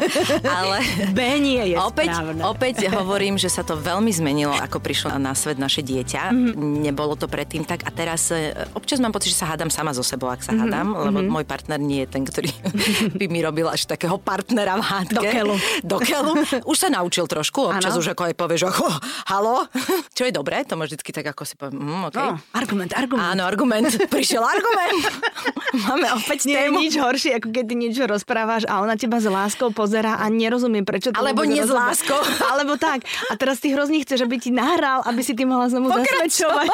Ale 0.64 0.80
B 1.12 1.20
nie 1.36 1.60
je 1.68 1.76
opäť, 1.76 2.16
správne. 2.16 2.40
opäť 2.48 2.88
hovorím, 2.88 3.36
že 3.36 3.52
sa 3.52 3.60
to 3.60 3.76
veľmi 3.76 4.08
zmenilo, 4.08 4.56
ako 4.56 4.80
prišlo 4.80 5.12
na 5.20 5.36
svet 5.36 5.60
naše 5.60 5.84
dieťa. 5.84 6.32
Mm-hmm. 6.32 6.80
Nebolo 6.80 7.12
to 7.20 7.28
predtým 7.28 7.68
tak 7.68 7.84
a 7.84 7.92
teraz 7.92 8.32
e, 8.32 8.56
občas 8.72 9.04
mám 9.04 9.12
pocit, 9.12 9.36
že 9.36 9.44
sa 9.44 9.52
hádam 9.52 9.68
sama 9.68 9.92
so 9.92 10.00
sebou, 10.00 10.32
ak 10.32 10.40
sa 10.40 10.56
mm-hmm. 10.56 10.64
hádam, 10.64 10.86
lebo 10.96 11.18
mm-hmm. 11.20 11.28
môj 11.28 11.44
partner 11.44 11.76
nie 11.76 12.08
je 12.08 12.08
ten, 12.08 12.24
ktorý 12.24 12.48
by 13.20 13.26
mi 13.28 13.44
robil 13.44 13.68
až 13.68 13.84
takého 13.84 14.16
partnera 14.16 14.80
v 14.80 14.84
hádke. 14.88 15.12
Do 15.12 15.22
keľu. 15.28 15.56
Do 15.84 15.98
keľu. 16.00 16.32
Už 16.64 16.76
sa 16.80 16.88
naučil 16.88 17.28
trošku, 17.28 17.68
občas 17.68 17.92
ano. 17.92 18.00
už 18.00 18.16
ako 18.16 18.32
aj 18.32 18.34
povieš, 18.40 18.62
ako, 18.72 18.88
halo, 19.28 19.68
čo 20.16 20.24
je 20.24 20.32
dobré 20.32 20.53
dobre, 20.54 20.70
to 20.70 20.74
ma 20.78 20.84
vždycky 20.86 21.10
tak 21.10 21.26
ako 21.34 21.42
si 21.42 21.54
poviem, 21.58 21.82
mm, 21.82 22.02
okay. 22.10 22.22
no, 22.22 22.38
argument, 22.54 22.90
argument. 22.94 23.26
Áno, 23.34 23.42
argument. 23.42 23.90
Prišiel 24.14 24.44
argument. 24.44 25.02
Máme 25.90 26.06
opäť 26.14 26.46
Nie 26.46 26.70
tému. 26.70 26.78
je 26.78 26.82
nič 26.86 26.94
horšie, 26.94 27.30
ako 27.42 27.48
keď 27.50 27.64
ty 27.66 27.74
niečo 27.74 28.02
rozprávaš 28.06 28.62
a 28.70 28.78
ona 28.78 28.94
teba 28.94 29.18
s 29.18 29.26
láskou 29.26 29.74
pozera 29.74 30.22
a 30.22 30.30
nerozumie, 30.30 30.86
prečo 30.86 31.10
to 31.10 31.18
Alebo 31.18 31.42
nie 31.42 31.62
s 31.62 31.72
láskou. 31.72 32.16
Alebo 32.54 32.78
tak. 32.78 33.02
A 33.30 33.34
teraz 33.34 33.58
ty 33.58 33.74
hrozne 33.74 33.98
chceš, 34.06 34.22
aby 34.22 34.38
ti 34.38 34.54
nahral, 34.54 35.02
aby 35.02 35.20
si 35.26 35.34
ty 35.34 35.42
mohla 35.42 35.66
znovu 35.66 35.90
zasvedčovať. 35.90 36.70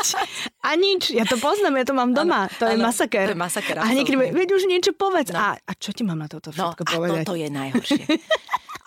A 0.61 0.77
nič. 0.77 1.17
Ja 1.17 1.25
to 1.25 1.41
poznám, 1.41 1.81
ja 1.81 1.85
to 1.89 1.95
mám 1.97 2.13
doma. 2.13 2.51
Ano, 2.51 2.59
to 2.61 2.65
je 2.69 2.77
ano, 2.77 2.85
masaker. 2.85 3.27
To 3.33 3.35
je 3.37 3.41
masaker. 3.41 3.77
A 3.81 3.89
niekedy, 3.89 4.17
veď 4.21 4.49
už 4.53 4.69
niečo 4.69 4.93
povedz. 4.93 5.33
No. 5.33 5.41
A, 5.41 5.57
a 5.57 5.73
čo 5.73 5.97
ti 5.97 6.05
mám 6.05 6.21
na 6.21 6.29
toto 6.29 6.53
no, 6.53 6.77
všetko 6.77 6.83
no, 6.85 6.91
povedať? 6.93 7.17
A 7.17 7.25
toto 7.25 7.35
je 7.39 7.49
najhoršie. 7.49 8.05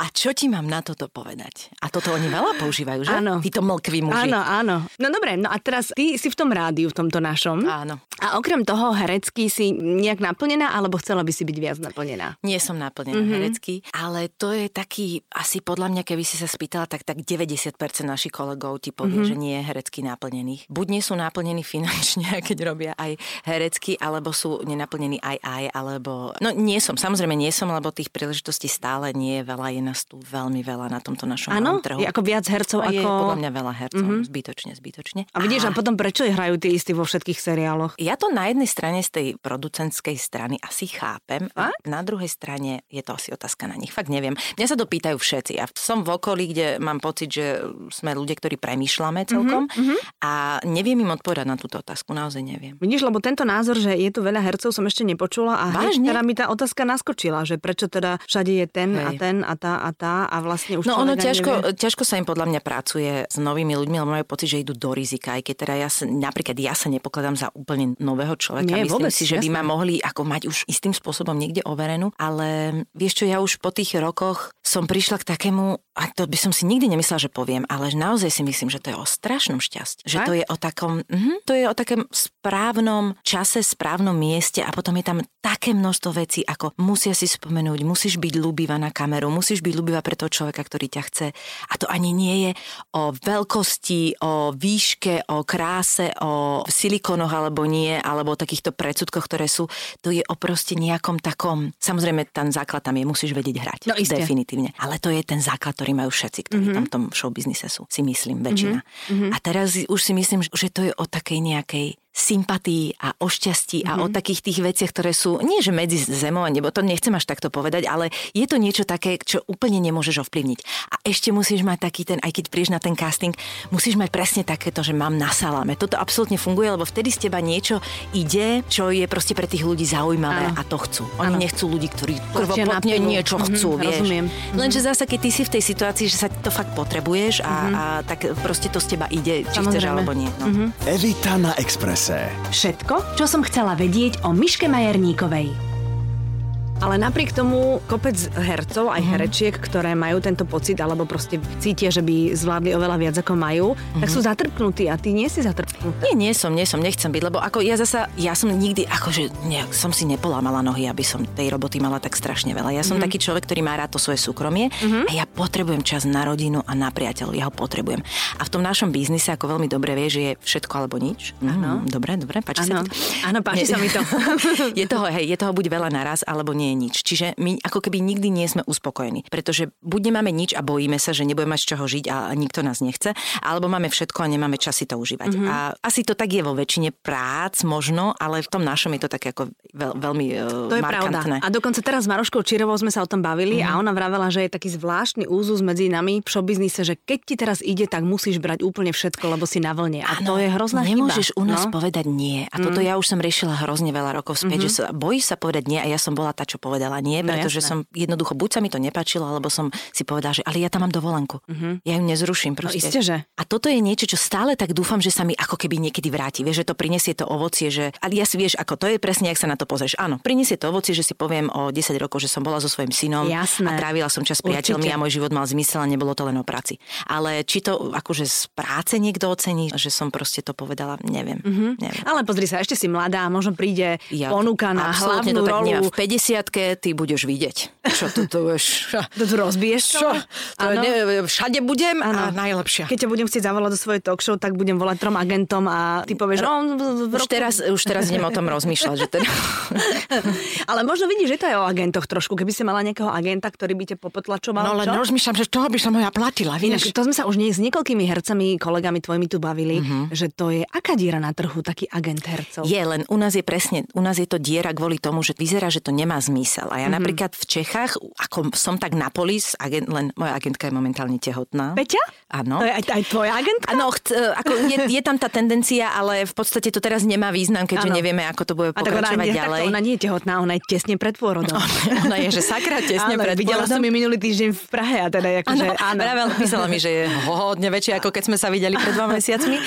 A 0.04 0.12
čo 0.12 0.36
ti 0.36 0.52
mám 0.52 0.68
na 0.68 0.84
toto 0.84 1.08
povedať? 1.08 1.72
A 1.80 1.88
toto 1.88 2.12
oni 2.12 2.28
veľa 2.28 2.60
používajú, 2.60 3.08
že? 3.08 3.16
Áno. 3.16 3.40
Títo 3.40 3.64
mlkví 3.64 4.04
muži. 4.04 4.28
Áno, 4.28 4.44
áno. 4.44 4.76
No 5.00 5.08
dobre, 5.08 5.40
no 5.40 5.48
a 5.48 5.56
teraz 5.64 5.96
ty 5.96 6.20
si 6.20 6.28
v 6.28 6.36
tom 6.36 6.52
rádiu, 6.52 6.92
v 6.92 6.96
tomto 7.00 7.24
našom. 7.24 7.64
Áno. 7.64 8.04
A 8.24 8.40
okrem 8.40 8.64
toho 8.64 8.96
herecky 8.96 9.52
si 9.52 9.75
nejak 9.75 10.24
naplnená, 10.24 10.72
alebo 10.72 10.96
chcela 10.96 11.28
by 11.28 11.31
si 11.36 11.44
byť 11.44 11.58
viac 11.60 11.78
naplnená? 11.84 12.40
Nie 12.40 12.56
som 12.64 12.80
naplnená 12.80 13.20
mm-hmm. 13.20 13.36
herecky, 13.36 13.74
ale 13.92 14.31
to 14.31 14.56
je 14.56 14.72
taký, 14.72 15.20
asi 15.36 15.60
podľa 15.60 15.92
mňa, 15.92 16.04
keby 16.08 16.24
si 16.24 16.40
sa 16.40 16.48
spýtala, 16.48 16.88
tak 16.88 17.04
tak 17.04 17.20
90% 17.20 17.75
našich 18.08 18.31
kolegov 18.31 18.80
ti 18.80 18.96
povie, 18.96 19.20
mm-hmm. 19.20 19.28
že 19.28 19.36
nie 19.36 19.60
je 19.60 19.64
herecky 19.68 20.00
naplnených. 20.08 20.72
Buď 20.72 20.86
nie 20.88 21.03
sú 21.03 21.20
naplnení 21.20 21.68
finančne, 21.75 22.39
keď 22.39 22.58
robia 22.63 22.92
aj 22.96 23.20
herecky, 23.44 24.00
alebo 24.00 24.32
sú 24.32 24.63
nenaplnení 24.63 25.20
aj 25.20 25.38
aj, 25.44 25.63
alebo... 25.75 26.32
No 26.39 26.56
nie 26.56 26.80
som, 26.80 26.96
samozrejme 26.96 27.36
nie 27.36 27.51
som, 27.51 27.68
lebo 27.68 27.92
tých 27.92 28.08
príležitostí 28.08 28.72
stále 28.72 29.12
nie 29.12 29.42
je 29.42 29.44
veľa, 29.44 29.68
je 29.75 29.82
nás 29.84 30.00
tu 30.08 30.15
veľmi 30.24 30.63
veľa 30.63 30.88
na 30.88 31.03
tomto 31.03 31.27
našom 31.27 31.51
ano? 31.51 31.84
trhu. 31.84 32.00
Je 32.00 32.08
ako 32.08 32.24
viac 32.24 32.48
hercov 32.48 32.80
a 32.80 32.88
ako... 32.88 32.96
Je 32.96 33.03
podľa 33.03 33.38
mňa 33.44 33.51
veľa 33.51 33.74
hercov, 33.75 34.08
mm-hmm. 34.08 34.27
zbytočne, 34.32 34.72
zbytočne. 34.80 35.22
A 35.36 35.38
vidíš, 35.44 35.68
a... 35.68 35.75
a 35.75 35.75
potom 35.75 36.00
prečo 36.00 36.24
hrajú 36.24 36.56
tí 36.56 36.72
istí 36.72 36.96
vo 36.96 37.03
všetkých 37.03 37.36
seriáloch? 37.36 38.00
Ja 38.00 38.12
to 38.15 38.32
na 38.32 38.50
jednej 38.50 38.70
strane 38.70 39.00
z 39.03 39.10
tej 39.10 39.27
producentskej 39.39 40.17
strany 40.17 40.55
asi 40.62 40.89
chápem, 40.89 41.48
a 41.53 41.74
na 41.88 42.01
druhej 42.01 42.29
strane 42.29 42.86
je 42.88 43.01
to 43.03 43.15
asi 43.15 43.34
otázka 43.34 43.67
na 43.70 43.75
nich. 43.77 43.91
Fakt 43.93 44.10
neviem. 44.10 44.34
Mňa 44.58 44.67
sa 44.67 44.77
to 44.77 44.89
pýtajú 44.89 45.17
všetci. 45.20 45.60
Ja 45.60 45.65
som 45.74 46.01
v 46.01 46.15
okolí, 46.15 46.51
kde 46.51 46.77
mám 46.79 47.00
pocit, 47.00 47.29
že 47.34 47.62
sme 47.93 48.15
ľudia, 48.15 48.38
ktorí 48.38 48.58
premýšľame 48.58 49.25
celkom 49.27 49.67
mm-hmm. 49.70 49.98
a 50.24 50.60
neviem 50.67 51.00
im 51.00 51.12
odpovedať 51.13 51.46
na 51.48 51.58
túto 51.60 51.79
otázku, 51.79 52.15
naozaj 52.15 52.41
neviem. 52.43 52.74
Vidíš, 52.77 53.05
lebo 53.05 53.20
tento 53.24 53.43
názor, 53.43 53.77
že 53.79 53.96
je 53.96 54.10
tu 54.10 54.24
veľa 54.24 54.41
hercov, 54.41 54.72
som 54.72 54.86
ešte 54.86 55.03
nepočula 55.05 55.58
a 55.60 55.65
Vážne? 55.72 56.08
teda 56.10 56.22
mi 56.22 56.34
tá 56.34 56.46
otázka 56.50 56.84
naskočila, 56.84 57.43
že 57.43 57.58
prečo 57.58 57.88
teda 57.88 58.20
všade 58.25 58.53
je 58.63 58.67
ten 58.70 58.89
Hej. 58.96 59.05
a 59.05 59.10
ten 59.17 59.36
a 59.43 59.53
tá 59.55 59.74
a 59.84 59.89
tá 59.93 60.15
a 60.27 60.38
vlastne 60.41 60.79
už 60.79 60.86
No 60.88 61.01
ono 61.01 61.13
ťažko, 61.17 61.75
ťažko 61.75 62.03
sa 62.05 62.17
im 62.20 62.25
podľa 62.27 62.50
mňa 62.50 62.62
pracuje 62.63 63.25
s 63.27 63.38
novými 63.38 63.74
ľuďmi, 63.77 63.98
lebo 64.00 64.10
majú 64.13 64.25
pocit, 64.27 64.53
že 64.53 64.62
idú 64.62 64.74
do 64.75 64.91
rizika, 64.93 65.39
aj 65.39 65.43
keď 65.46 65.55
teda 65.65 65.75
ja 65.79 65.89
sa, 65.89 66.03
napríklad 66.05 66.58
ja 66.60 66.74
sa 66.75 66.88
nepokladám 66.91 67.36
za 67.39 67.48
úplne 67.55 67.96
nového 68.03 68.36
človeka. 68.38 68.69
Nie, 68.69 68.86
Myslím 68.86 69.10
vôbec, 69.10 69.13
si, 69.15 69.25
že 69.25 69.39
jasné. 69.39 69.48
by 69.48 69.50
ma 69.55 69.63
mohli 69.63 69.98
ako 70.03 70.22
mať 70.27 70.41
už 70.51 70.57
istým 70.67 70.93
spôsobom 70.93 71.33
niekde 71.33 71.63
overenú, 71.63 72.12
ale 72.19 72.83
vieš 72.93 73.24
čo, 73.24 73.25
ja 73.25 73.39
už 73.39 73.63
po 73.63 73.72
tých 73.72 73.95
rokoch 73.98 74.51
som 74.63 74.86
prišla 74.86 75.24
k 75.24 75.27
takému, 75.33 75.79
a 75.95 76.03
to 76.12 76.27
by 76.27 76.38
som 76.38 76.51
si 76.51 76.67
nikdy 76.67 76.91
nemyslela, 76.91 77.24
že 77.24 77.31
poviem, 77.31 77.63
ale 77.72 77.95
naozaj 77.95 78.29
si 78.29 78.43
myslím, 78.43 78.69
že 78.69 78.83
to 78.83 78.91
je 78.91 78.98
o 79.00 79.07
strašnom 79.07 79.63
šťastí. 79.63 80.03
Že 80.03 80.17
to 80.27 80.33
je 80.38 80.45
o 80.45 80.55
takom, 80.60 80.93
mm, 81.07 81.48
to 81.48 81.53
je 81.55 81.65
o 81.67 81.75
takom 81.75 82.03
správnom 82.12 83.15
čase, 83.24 83.63
správnom 83.63 84.15
mieste 84.15 84.60
a 84.60 84.69
potom 84.75 84.98
je 85.00 85.05
tam 85.05 85.19
také 85.43 85.72
množstvo 85.75 86.10
vecí, 86.15 86.41
ako 86.43 86.75
musia 86.79 87.12
si 87.12 87.27
spomenúť, 87.27 87.83
musíš 87.83 88.19
byť 88.19 88.33
ľúbivá 88.39 88.79
na 88.79 88.89
kameru, 88.89 89.27
musíš 89.29 89.60
byť 89.60 89.74
ľúbivá 89.75 90.00
pre 90.01 90.15
toho 90.15 90.31
človeka, 90.31 90.63
ktorý 90.63 90.88
ťa 90.89 91.03
chce. 91.07 91.27
A 91.69 91.74
to 91.75 91.86
ani 91.91 92.15
nie 92.15 92.36
je 92.50 92.51
o 92.95 93.12
veľkosti, 93.13 94.24
o 94.24 94.55
výške, 94.55 95.29
o 95.29 95.43
kráse, 95.43 96.10
o 96.24 96.63
silikónoch 96.65 97.31
alebo 97.31 97.67
nie. 97.67 97.93
Alebo 98.02 98.34
o 98.34 98.38
takýchto 98.40 98.74
predsudkoch, 98.74 99.26
ktoré 99.28 99.46
sú, 99.46 99.70
to 100.02 100.10
je 100.10 100.24
o 100.26 100.36
proste 100.38 100.74
nejakom 100.78 101.20
takom, 101.20 101.74
samozrejme 101.78 102.30
ten 102.32 102.50
základ 102.50 102.82
tam 102.86 102.98
je, 102.98 103.06
musíš 103.06 103.32
vedieť 103.36 103.56
hrať. 103.62 103.82
No 103.90 103.96
isté. 104.00 104.22
Definitívne. 104.22 104.74
Ale 104.80 104.98
to 104.98 105.12
je 105.12 105.22
ten 105.26 105.42
základ, 105.44 105.78
ktorý 105.78 105.94
majú 105.94 106.12
všetci, 106.14 106.40
ktorí 106.50 106.64
mm-hmm. 106.64 106.78
tam 106.78 106.86
v 106.86 106.92
tom 106.92 107.04
showbiznise 107.14 107.68
sú, 107.70 107.86
si 107.90 108.02
myslím, 108.06 108.42
väčšina. 108.42 108.80
Mm-hmm. 108.82 109.32
A 109.34 109.38
teraz 109.44 109.76
už 109.76 110.00
si 110.00 110.14
myslím, 110.16 110.46
že 110.46 110.68
to 110.72 110.88
je 110.88 110.94
o 110.96 111.06
takej 111.06 111.40
nejakej 111.42 111.88
sympatii 112.13 113.01
a 113.01 113.17
o 113.17 113.27
šťastí 113.27 113.84
mm-hmm. 113.84 113.98
a 113.98 114.01
o 114.05 114.08
mhm. 114.08 114.13
takých 114.13 114.39
tých 114.46 114.60
veciach, 114.62 114.91
ktoré 114.93 115.12
sú, 115.17 115.41
nie 115.41 115.60
že 115.65 115.74
medzi 115.74 115.98
zemou 115.98 116.46
a 116.46 116.53
nebo, 116.53 116.70
to 116.70 116.86
nechcem 116.86 117.12
až 117.17 117.25
takto 117.25 117.50
povedať, 117.50 117.89
ale 117.89 118.13
je 118.38 118.46
to 118.46 118.62
niečo 118.62 118.86
také, 118.86 119.17
čo 119.17 119.41
úplne 119.50 119.82
nemôžeš 119.82 120.22
ovplyvniť. 120.22 120.60
A 120.93 120.96
ešte 121.01 121.34
musíš 121.34 121.65
mať 121.65 121.89
taký 121.89 122.05
ten, 122.05 122.22
aj 122.22 122.32
keď 122.38 122.46
prídeš 122.53 122.72
na 122.72 122.77
ten 122.77 122.93
casting, 122.93 123.34
musíš 123.74 123.98
mať 123.98 124.13
presne 124.13 124.41
takéto, 124.46 124.86
že 124.86 124.93
mám 124.93 125.17
na 125.17 125.34
saláme. 125.34 125.74
Toto 125.74 125.98
absolútne 125.98 126.38
funguje, 126.38 126.70
lebo 126.70 126.86
vtedy 126.86 127.10
z 127.10 127.27
teba 127.27 127.41
niečo 127.41 127.82
ide, 128.13 128.62
čo 128.70 128.93
je 128.93 129.10
proste 129.10 129.34
pre 129.34 129.50
tých 129.50 129.65
ľudí 129.65 129.84
zaujímavé 129.89 130.53
ano. 130.53 130.60
a 130.60 130.63
to 130.63 130.77
chcú. 130.77 131.03
Oni 131.17 131.34
ano. 131.34 131.41
nechcú 131.41 131.65
ľudí, 131.65 131.89
ktorí 131.89 132.15
krvopotne 132.29 132.96
niečo 133.01 133.41
mhm, 133.41 133.46
chcú, 133.50 133.70
mm-hmm, 133.74 133.82
vieš. 133.82 133.98
Rozumiem. 134.05 134.25
Lenže 134.53 134.79
zase, 134.86 135.03
keď 135.10 135.20
ty 135.25 135.29
si 135.34 135.41
v 135.41 135.51
tej 135.58 135.63
situácii, 135.65 136.05
že 136.05 136.17
sa 136.22 136.27
to 136.29 136.53
fakt 136.53 136.77
potrebuješ 136.77 137.41
a, 137.41 137.50
mm-hmm. 137.50 137.74
a 137.74 137.84
tak 138.05 138.20
proste 138.46 138.70
to 138.70 138.77
z 138.77 138.96
teba 138.96 139.10
ide, 139.10 139.48
či 139.50 139.58
Samozrejme. 139.58 139.72
chceš 139.74 139.84
alebo 139.89 140.12
nie. 140.13 140.29
No. 140.38 140.46
Mm-hmm. 140.46 140.67
Evita 140.86 141.34
na 141.41 141.51
Exprese. 142.03 142.27
Všetko, 142.51 143.15
čo 143.15 143.25
som 143.31 143.48
chcela 143.48 143.79
vedieť 143.79 144.27
o 144.27 144.36
Miške 144.36 144.67
Majerníkovej. 144.67 145.73
Ale 146.82 146.98
napriek 146.98 147.36
tomu 147.36 147.77
kopec 147.86 148.15
hercov, 148.34 148.89
aj 148.89 149.01
mm. 149.01 149.10
herečiek, 149.13 149.53
ktoré 149.53 149.94
majú 149.94 150.18
tento 150.24 150.44
pocit, 150.48 150.80
alebo 150.82 151.06
proste 151.06 151.38
cítia, 151.62 151.94
že 151.94 152.01
by 152.01 152.34
zvládli 152.34 152.74
oveľa 152.74 152.98
viac 152.98 153.15
ako 153.22 153.34
majú, 153.38 153.68
mm. 153.77 154.01
tak 154.01 154.10
sú 154.10 154.20
mhm. 154.24 154.27
zatrpnutí 154.27 154.86
a 154.89 154.96
ty 154.98 155.13
nie 155.13 155.30
si 155.30 155.46
zatrpnutá. 155.46 156.01
Nie, 156.10 156.13
nie 156.18 156.34
som, 156.34 156.51
nie 156.51 156.65
som, 156.65 156.82
nechcem 156.82 157.13
byť, 157.13 157.24
lebo 157.24 157.38
ako 157.38 157.62
ja 157.62 157.77
zasa, 157.77 158.10
ja 158.18 158.34
som 158.34 158.50
nikdy, 158.50 158.89
akože 158.89 159.30
nejak 159.48 159.72
som 159.72 159.94
si 159.94 160.10
nepolámala 160.10 160.65
nohy, 160.65 160.89
aby 160.89 161.06
som 161.06 161.22
tej 161.24 161.53
roboty 161.53 161.77
mala 161.77 162.01
tak 162.01 162.18
strašne 162.18 162.51
veľa. 162.51 162.74
Ja 162.75 162.84
som 162.84 162.98
mm. 162.98 163.03
taký 163.06 163.18
človek, 163.22 163.46
ktorý 163.48 163.62
má 163.62 163.77
rád 163.77 163.96
to 163.96 164.00
svoje 164.01 164.20
súkromie 164.20 164.74
mm. 164.74 165.08
a 165.08 165.12
ja 165.13 165.25
potrebujem 165.30 165.86
čas 165.86 166.03
na 166.03 166.25
rodinu 166.25 166.63
a 166.65 166.74
na 166.74 166.89
priateľov, 166.89 167.34
ja 167.36 167.48
ho 167.48 167.53
potrebujem. 167.53 168.01
A 168.38 168.42
v 168.44 168.50
tom 168.51 168.62
našom 168.63 168.92
biznise, 168.92 169.32
ako 169.32 169.58
veľmi 169.58 169.68
dobre 169.68 169.96
vie, 169.98 170.08
že 170.08 170.22
je 170.22 170.32
všetko 170.39 170.74
alebo 170.86 171.00
nič. 171.00 171.36
Áno. 171.44 171.84
Mm, 171.84 171.89
dobre, 171.89 172.15
dobre, 172.20 172.39
páči 172.39 172.70
ano. 172.70 172.84
sa 172.84 172.88
ti 172.88 172.92
Áno, 173.24 173.39
páči 173.44 173.65
sa 173.68 173.77
mi 173.80 173.89
to. 173.89 174.00
je 174.80 174.86
toho, 174.86 175.10
hej, 175.10 175.25
je 175.32 175.38
toho 175.39 175.51
buď 175.51 175.65
veľa 175.74 175.89
naraz, 175.89 176.22
alebo 176.24 176.51
nie 176.56 176.62
je 176.72 176.75
nič. 176.77 176.96
Čiže 177.03 177.27
my 177.41 177.60
ako 177.65 177.84
keby 177.84 178.00
nikdy 178.00 178.29
nie 178.32 178.48
sme 178.48 178.63
uspokojení, 178.63 179.27
pretože 179.27 179.74
buď 179.84 180.13
nemáme 180.13 180.32
nič 180.32 180.55
a 180.55 180.62
bojíme 180.63 180.96
sa, 181.01 181.12
že 181.12 181.27
nebudeme 181.27 181.58
mať 181.58 181.62
z 181.63 181.67
čoho 181.75 181.86
žiť 181.89 182.05
a 182.08 182.17
nikto 182.38 182.63
nás 182.63 182.79
nechce, 182.79 183.12
alebo 183.43 183.67
máme 183.67 183.91
všetko 183.91 184.20
a 184.24 184.27
nemáme 184.32 184.58
čas 184.58 184.79
si 184.79 184.86
to 184.88 184.96
užívať. 184.96 185.29
Mm-hmm. 185.34 185.50
A 185.50 185.75
asi 185.84 186.08
to 186.08 186.13
tak 186.13 186.32
je 186.32 186.41
vo 186.46 186.55
väčšine 186.55 186.96
prác 186.96 187.62
možno, 187.67 188.15
ale 188.17 188.41
v 188.41 188.50
tom 188.50 188.63
našom 188.63 188.96
je 188.96 189.01
to 189.05 189.10
také 189.12 189.36
ako 189.36 189.51
veľ, 189.74 189.91
veľmi 190.00 190.25
uh, 190.39 190.70
To 190.70 190.75
je 190.77 190.84
markantné. 190.84 191.39
pravda. 191.39 191.46
A 191.46 191.48
dokonca 191.51 191.79
teraz 191.84 192.05
s 192.05 192.10
Maroškou 192.10 192.41
Čirovou 192.46 192.75
sme 192.79 192.91
sa 192.91 193.03
o 193.03 193.08
tom 193.10 193.20
bavili 193.20 193.60
mm-hmm. 193.60 193.74
a 193.74 193.79
ona 193.79 193.91
vravela, 193.91 194.27
že 194.29 194.46
je 194.48 194.50
taký 194.51 194.70
zvláštny 194.74 195.25
úzus 195.27 195.60
medzi 195.63 195.88
nami 195.88 196.24
v 196.24 196.27
showbiznise, 196.27 196.84
že 196.84 196.96
keď 197.00 197.20
ti 197.24 197.36
teraz 197.39 197.60
ide, 197.63 197.86
tak 197.89 198.05
musíš 198.05 198.39
brať 198.39 198.63
úplne 198.63 198.91
všetko, 198.91 199.38
lebo 199.38 199.46
si 199.48 199.63
na 199.63 199.74
vlne. 199.74 200.05
A 200.05 200.20
ano, 200.20 200.34
to 200.34 200.34
je 200.39 200.48
hrozná 200.50 200.82
Nemôžeš 200.84 201.34
chyba. 201.34 201.39
u 201.39 201.43
nás 201.48 201.63
no? 201.67 201.72
povedať 201.74 202.05
nie. 202.08 202.46
A 202.51 202.58
toto 202.60 202.79
mm. 202.79 202.86
ja 202.86 202.93
už 203.00 203.05
som 203.15 203.20
riešila 203.20 203.63
hrozne 203.65 203.91
veľa 203.96 204.20
rokov 204.20 204.39
späť, 204.41 204.67
mm-hmm. 204.67 204.74
že 204.74 204.89
sa, 204.89 204.93
bojíš 204.93 205.34
sa 205.34 205.36
povedať 205.36 205.63
nie 205.67 205.79
a 205.79 205.88
ja 205.88 205.98
som 205.98 206.13
bola 206.13 206.32
tá, 206.36 206.43
čo 206.53 206.62
povedala 206.62 207.01
nie, 207.01 207.25
no, 207.25 207.33
pretože 207.33 207.65
jasné. 207.65 207.69
som 207.69 207.77
jednoducho 207.89 208.38
buď 208.38 208.50
sa 208.53 208.60
mi 208.62 208.69
to 208.69 208.77
nepáčilo, 208.77 209.25
alebo 209.25 209.50
som 209.50 209.74
si 209.89 210.05
povedala, 210.05 210.38
že 210.38 210.45
ale 210.45 210.62
ja 210.62 210.69
tam 210.69 210.86
mám 210.86 210.93
dovolenku. 210.93 211.41
Mm-hmm. 211.50 211.74
Ja 211.81 211.98
ju 211.98 212.03
nezruším 212.05 212.53
proste. 212.53 212.77
No, 212.77 212.86
isté, 212.86 213.01
že. 213.01 213.17
A 213.33 213.43
toto 213.48 213.74
je 213.74 213.81
niečo, 213.81 214.05
čo 214.05 214.17
stále 214.19 214.53
tak 214.53 214.77
dúfam, 214.77 215.01
že 215.01 215.10
sa 215.10 215.25
mi 215.25 215.33
ako 215.33 215.57
keby 215.57 215.81
niekedy 215.89 216.13
vráti. 216.13 216.45
Vieš, 216.45 216.62
že 216.62 216.65
to 216.69 216.75
prinesie 216.77 217.17
to 217.17 217.25
ovocie, 217.25 217.74
že 217.74 217.89
ale 217.98 218.13
ja 218.19 218.25
si 218.27 218.38
vieš, 218.38 218.53
ako 218.60 218.77
to 218.77 218.86
je 218.91 218.98
presne, 219.01 219.33
ak 219.33 219.39
sa 219.39 219.50
na 219.50 219.57
to 219.57 219.65
pozrieš. 219.65 219.98
Áno, 219.98 220.22
prinesie 220.22 220.60
to 220.60 220.69
ovocie, 220.69 220.93
že 220.93 221.01
si 221.01 221.17
poviem 221.17 221.50
o 221.50 221.72
10 221.74 221.98
rokov, 221.98 222.22
že 222.22 222.29
som 222.29 222.43
bola 222.43 222.60
so 222.60 222.69
svojím 222.69 222.93
synom 222.93 223.25
Jasné. 223.25 223.65
a 223.65 223.79
trávila 223.79 224.12
som 224.12 224.22
čas 224.22 224.38
s 224.38 224.43
priateľmi 224.43 224.91
a 224.91 225.00
môj 225.00 225.17
život 225.17 225.31
mal 225.33 225.48
zmysel 225.48 225.81
a 225.81 225.88
nebolo 225.88 226.13
to 226.13 226.27
len 226.27 226.36
o 226.38 226.45
práci. 226.45 226.77
Ale 227.07 227.41
či 227.48 227.63
to 227.63 227.95
akože 227.95 228.25
z 228.27 228.51
práce 228.51 229.00
niekto 229.00 229.31
ocení, 229.31 229.72
že 229.74 229.88
som 229.88 230.12
proste 230.12 230.43
to 230.43 230.51
povedala, 230.51 231.00
neviem. 231.07 231.39
Mm-hmm. 231.39 231.72
neviem. 231.79 232.03
Ale 232.03 232.27
pozri 232.27 232.45
sa, 232.45 232.60
ešte 232.60 232.75
si 232.75 232.91
mladá, 232.91 233.31
možno 233.31 233.55
príde 233.55 233.98
ja, 234.12 234.27
ponuka 234.27 234.75
na 234.75 234.91
hlavnú 234.91 235.39
to 235.39 235.48
rolu. 235.48 235.72
V 235.88 235.91
50 235.95 236.43
ty 236.52 236.90
budeš 236.92 237.30
vidieť. 237.30 237.84
Čo 237.84 238.10
tu, 238.10 238.22
tu, 238.26 238.48
vieš, 238.48 238.96
to 239.14 239.24
tu 239.28 239.36
rozbiješ 239.36 239.84
čo? 240.00 240.10
To 240.58 240.68
ne, 240.76 241.24
všade 241.28 241.60
budem 241.62 242.00
ano. 242.00 242.32
a 242.32 242.36
najlepšia. 242.36 242.88
Keď 242.90 243.06
ťa 243.06 243.10
budem 243.12 243.28
chcieť 243.30 243.44
zavolať 243.44 243.72
do 243.76 243.80
svojej 243.80 244.02
talk 244.02 244.20
show, 244.24 244.36
tak 244.40 244.56
budem 244.56 244.80
volať 244.80 245.04
trom 245.04 245.16
agentom 245.20 245.68
a 245.68 246.02
ty 246.08 246.16
povieš, 246.16 246.42
no, 246.42 246.80
už, 247.12 247.28
teraz, 247.28 247.60
už 247.60 247.82
teraz 247.84 248.10
idem 248.10 248.24
o 248.24 248.32
tom 248.32 248.48
rozmýšľať. 248.50 248.96
Že 249.04 249.08
teda... 249.20 249.30
Ale 250.72 250.88
možno 250.88 251.12
vidíš, 251.12 251.36
že 251.36 251.38
to 251.44 251.48
je 251.52 251.56
o 251.60 251.64
agentoch 251.68 252.08
trošku. 252.08 252.34
Keby 252.40 252.52
si 252.56 252.64
mala 252.66 252.82
nejakého 252.82 253.12
agenta, 253.12 253.52
ktorý 253.52 253.76
by 253.78 253.86
ťa 253.94 253.98
popotlačoval. 254.00 254.64
No 254.64 254.74
len 254.80 254.88
čo? 254.88 254.98
rozmýšľam, 254.98 255.36
že 255.38 255.46
toho 255.52 255.68
by 255.70 255.80
som 255.80 255.94
ja 256.00 256.10
platila. 256.10 256.56
Vieš? 256.58 256.90
Inak, 256.90 256.96
to 256.96 257.04
sme 257.06 257.16
sa 257.16 257.24
už 257.28 257.36
nie, 257.36 257.52
s 257.52 257.60
niekoľkými 257.60 258.04
hercami, 258.08 258.58
kolegami 258.58 259.00
tvojimi 259.04 259.28
tu 259.30 259.38
bavili, 259.44 259.84
uh-huh. 259.84 260.12
že 260.12 260.32
to 260.32 260.50
je 260.50 260.64
aká 260.66 260.96
diera 260.96 261.22
na 261.22 261.36
trhu, 261.36 261.62
taký 261.62 261.86
agent 261.92 262.24
hercov. 262.26 262.64
Je, 262.66 262.80
len 262.80 263.04
u 263.08 263.18
nás 263.20 263.36
je 263.36 263.44
presne, 263.46 263.86
u 263.94 264.02
nás 264.02 264.18
je 264.18 264.28
to 264.28 264.40
diera 264.40 264.72
kvôli 264.72 264.98
tomu, 264.98 265.22
že 265.22 265.36
vyzerá, 265.38 265.68
že 265.68 265.84
to 265.84 265.92
nemá 265.92 266.18
zmysel. 266.18 266.33
A 266.74 266.82
ja 266.82 266.90
uh-huh. 266.90 266.98
napríklad 266.98 267.38
v 267.38 267.46
Čechách, 267.46 268.02
ako 268.18 268.50
som 268.58 268.82
tak 268.82 268.98
na 268.98 269.13
polis, 269.13 269.54
agent, 269.62 269.86
len 269.94 270.10
moja 270.18 270.34
agentka 270.34 270.66
je 270.66 270.74
momentálne 270.74 271.22
tehotná. 271.22 271.78
Peťa? 271.78 272.02
Áno. 272.34 272.58
To 272.58 272.66
je 272.66 272.74
aj, 272.74 272.84
aj 272.90 273.04
tvoja 273.13 273.34
agentka? 273.38 273.70
Áno, 273.70 273.94
chc- 273.94 274.10
e, 274.10 274.34
ako 274.34 274.52
je, 274.66 274.78
je, 274.90 275.02
tam 275.06 275.18
tá 275.22 275.30
tendencia, 275.30 275.94
ale 275.94 276.25
v 276.25 276.34
podstate 276.34 276.74
to 276.74 276.82
teraz 276.82 277.06
nemá 277.06 277.30
význam, 277.30 277.70
keďže 277.70 277.94
ano. 277.94 277.98
nevieme, 278.02 278.24
ako 278.25 278.42
to 278.42 278.54
bude 278.58 278.72
pokračovať 278.74 279.30
ona, 279.30 279.38
ďalej. 279.38 279.62
Takto, 279.62 279.72
ona 279.74 279.82
nie 279.86 279.94
je 279.94 280.02
tehotná, 280.02 280.34
ona 280.42 280.54
je 280.58 280.62
tesne 280.66 280.96
pred 280.98 281.13
pôrodom. 281.13 281.62
Ona, 282.10 282.18
je, 282.18 282.30
že 282.34 282.42
sakra 282.42 282.82
tesne 282.82 283.16
áno, 283.16 283.24
pred 283.24 283.38
videla 283.38 283.70
som 283.70 283.78
ju 283.78 283.92
minulý 283.94 284.18
týždeň 284.18 284.50
v 284.50 284.63
Prahe 284.72 284.98
a 285.06 285.08
teda 285.13 285.46
akože, 285.46 285.66
áno. 285.78 286.02
Práve 286.02 286.20
písala 286.42 286.66
mi, 286.66 286.78
že 286.82 286.90
je 286.90 287.04
hodne 287.30 287.70
väčšie, 287.70 288.02
ako 288.02 288.10
keď 288.10 288.24
sme 288.32 288.38
sa 288.40 288.48
videli 288.50 288.75
pred 288.80 288.98
dvoma 288.98 289.20
mesiacmi. 289.20 289.58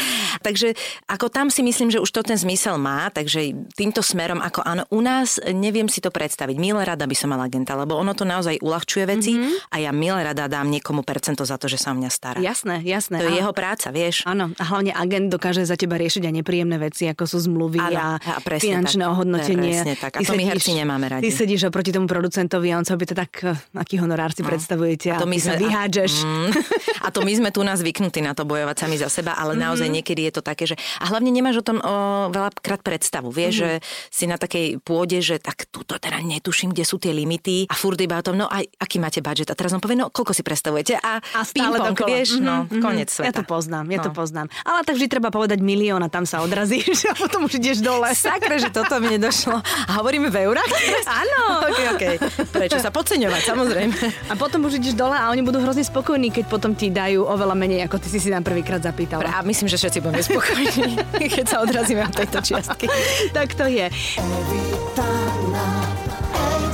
Takže 0.42 0.74
ako 1.06 1.26
tam 1.30 1.46
si 1.52 1.62
myslím, 1.62 1.94
že 1.94 2.02
už 2.02 2.10
to 2.10 2.26
ten 2.26 2.36
zmysel 2.36 2.80
má, 2.80 3.08
takže 3.12 3.54
týmto 3.78 4.02
smerom, 4.02 4.42
ako 4.42 4.60
áno, 4.64 4.82
u 4.90 5.00
nás 5.04 5.38
neviem 5.52 5.86
si 5.86 6.02
to 6.02 6.10
predstaviť. 6.10 6.55
Milé 6.56 6.82
rada 6.82 7.04
by 7.04 7.16
som 7.16 7.28
mala 7.30 7.46
agenta, 7.46 7.76
lebo 7.76 7.94
ono 7.96 8.16
to 8.16 8.24
naozaj 8.24 8.58
uľahčuje 8.64 9.04
veci 9.06 9.32
mm-hmm. 9.36 9.70
a 9.72 9.76
ja 9.78 9.90
milé 9.92 10.24
rada 10.24 10.48
dám 10.48 10.72
niekomu 10.72 11.04
percento 11.04 11.44
za 11.44 11.60
to, 11.60 11.68
že 11.68 11.76
sa 11.76 11.92
o 11.92 11.96
mňa 11.96 12.10
stará. 12.10 12.38
Jasné, 12.40 12.80
jasné. 12.82 13.20
To 13.20 13.28
je 13.28 13.38
jeho 13.38 13.52
práca, 13.52 13.92
vieš. 13.92 14.24
Áno, 14.24 14.50
a 14.56 14.64
hlavne 14.64 14.96
agent 14.96 15.28
dokáže 15.28 15.62
za 15.68 15.76
teba 15.76 16.00
riešiť 16.00 16.24
aj 16.24 16.34
nepríjemné 16.42 16.76
veci, 16.80 17.06
ako 17.06 17.24
sú 17.28 17.36
zmluvy 17.46 17.78
ano, 17.78 18.18
a, 18.18 18.38
a 18.38 18.38
finančné 18.40 19.04
tak. 19.04 19.12
ohodnotenie. 19.12 19.72
Presne 19.76 19.94
tak. 20.00 20.12
A 20.18 20.20
to 20.24 20.34
my 20.34 20.44
herci 20.48 20.72
nemáme 20.72 21.06
radi. 21.06 21.28
Ty 21.28 21.30
sedíš 21.44 21.68
oproti 21.68 21.92
tomu 21.92 22.08
producentovi 22.08 22.72
a 22.72 22.80
on 22.80 22.86
sa 22.88 22.96
by 22.96 23.04
to 23.04 23.14
tak, 23.14 23.32
aký 23.76 24.00
honorár 24.00 24.32
si 24.32 24.40
no. 24.40 24.48
predstavujete 24.48 25.12
a, 25.12 25.18
a 25.18 25.22
to 25.22 25.28
my 25.28 25.38
sme, 25.38 25.52
sa 25.52 25.54
vyhádžeš. 25.60 26.12
A, 26.22 26.26
mm, 26.26 26.50
a 27.04 27.08
to 27.12 27.20
my 27.22 27.32
sme 27.36 27.50
tu 27.52 27.60
nás 27.60 27.78
zvyknutí 27.82 28.24
na 28.24 28.32
to 28.32 28.48
bojovať 28.48 28.76
sami 28.86 28.96
za 28.96 29.12
seba, 29.12 29.36
ale 29.36 29.54
mm-hmm. 29.54 29.64
naozaj 29.68 29.88
niekedy 29.92 30.26
je 30.30 30.32
to 30.40 30.42
také, 30.42 30.64
že 30.64 30.76
a 31.02 31.10
hlavne 31.12 31.28
nemáš 31.28 31.60
o 31.60 31.64
tom 31.64 31.78
o, 31.82 32.28
veľakrát 32.32 32.80
predstavu. 32.80 33.28
Vieš, 33.28 33.54
mm-hmm. 33.60 33.80
že 33.82 34.14
si 34.14 34.24
na 34.24 34.36
takej 34.40 34.80
pôde, 34.80 35.18
že 35.20 35.36
tak 35.42 35.68
tuto 35.68 35.98
teda 36.00 36.22
netuším, 36.46 36.70
kde 36.70 36.86
sú 36.86 37.02
tie 37.02 37.10
limity 37.10 37.66
a 37.66 37.74
furt 37.74 37.98
iba 37.98 38.14
o 38.14 38.22
tom, 38.22 38.38
no 38.38 38.46
aj 38.46 38.62
aký 38.78 39.02
máte 39.02 39.18
budget. 39.18 39.50
A 39.50 39.58
teraz 39.58 39.74
on 39.74 39.82
povie, 39.82 39.98
no 39.98 40.14
koľko 40.14 40.30
si 40.30 40.46
predstavujete 40.46 40.94
a, 41.02 41.18
a 41.18 41.42
stále 41.42 41.82
ping 41.82 41.98
vieš, 42.06 42.38
mm-hmm, 42.38 42.46
no 42.46 42.54
mm-hmm. 42.70 42.82
konec 42.86 43.10
sveta. 43.10 43.26
Ja 43.26 43.34
to 43.34 43.42
poznám, 43.42 43.90
ja 43.90 43.98
no. 43.98 44.04
to 44.06 44.12
poznám. 44.14 44.46
Ale 44.62 44.86
tak 44.86 44.94
vždy 44.94 45.10
treba 45.10 45.34
povedať 45.34 45.58
milión 45.58 45.98
a 45.98 46.06
tam 46.06 46.22
sa 46.22 46.46
odrazíš 46.46 47.02
a 47.10 47.18
potom 47.18 47.50
už 47.50 47.58
ideš 47.58 47.82
dole. 47.82 48.06
Sakre, 48.14 48.62
že 48.62 48.70
toto 48.70 49.02
mi 49.02 49.18
nedošlo. 49.18 49.58
A 49.58 49.90
hovoríme 49.98 50.30
v 50.30 50.46
eurách? 50.46 50.70
Áno. 51.26 51.66
okay, 51.66 51.86
okay. 51.98 52.14
Prečo 52.46 52.78
sa 52.78 52.94
podceňovať, 52.94 53.42
samozrejme. 53.42 53.96
A 54.30 54.38
potom 54.38 54.62
už 54.70 54.78
ideš 54.78 54.94
dole 54.94 55.18
a 55.18 55.26
oni 55.34 55.42
budú 55.42 55.58
hrozne 55.58 55.82
spokojní, 55.82 56.30
keď 56.30 56.46
potom 56.46 56.78
ti 56.78 56.94
dajú 56.94 57.26
oveľa 57.26 57.58
menej, 57.58 57.90
ako 57.90 57.98
ty 57.98 58.06
si 58.06 58.22
si 58.22 58.30
nám 58.30 58.46
prvýkrát 58.46 58.78
zapýtal. 58.78 59.18
A 59.26 59.42
myslím, 59.42 59.66
že 59.66 59.82
všetci 59.82 59.98
budeme 59.98 60.22
spokojní, 60.22 60.94
keď 61.34 61.44
sa 61.50 61.56
odrazíme 61.66 62.06
od 62.06 62.14
tejto 62.14 62.38
čiastky. 62.38 62.86
tak 63.34 63.50
to 63.58 63.66
je. 63.66 63.90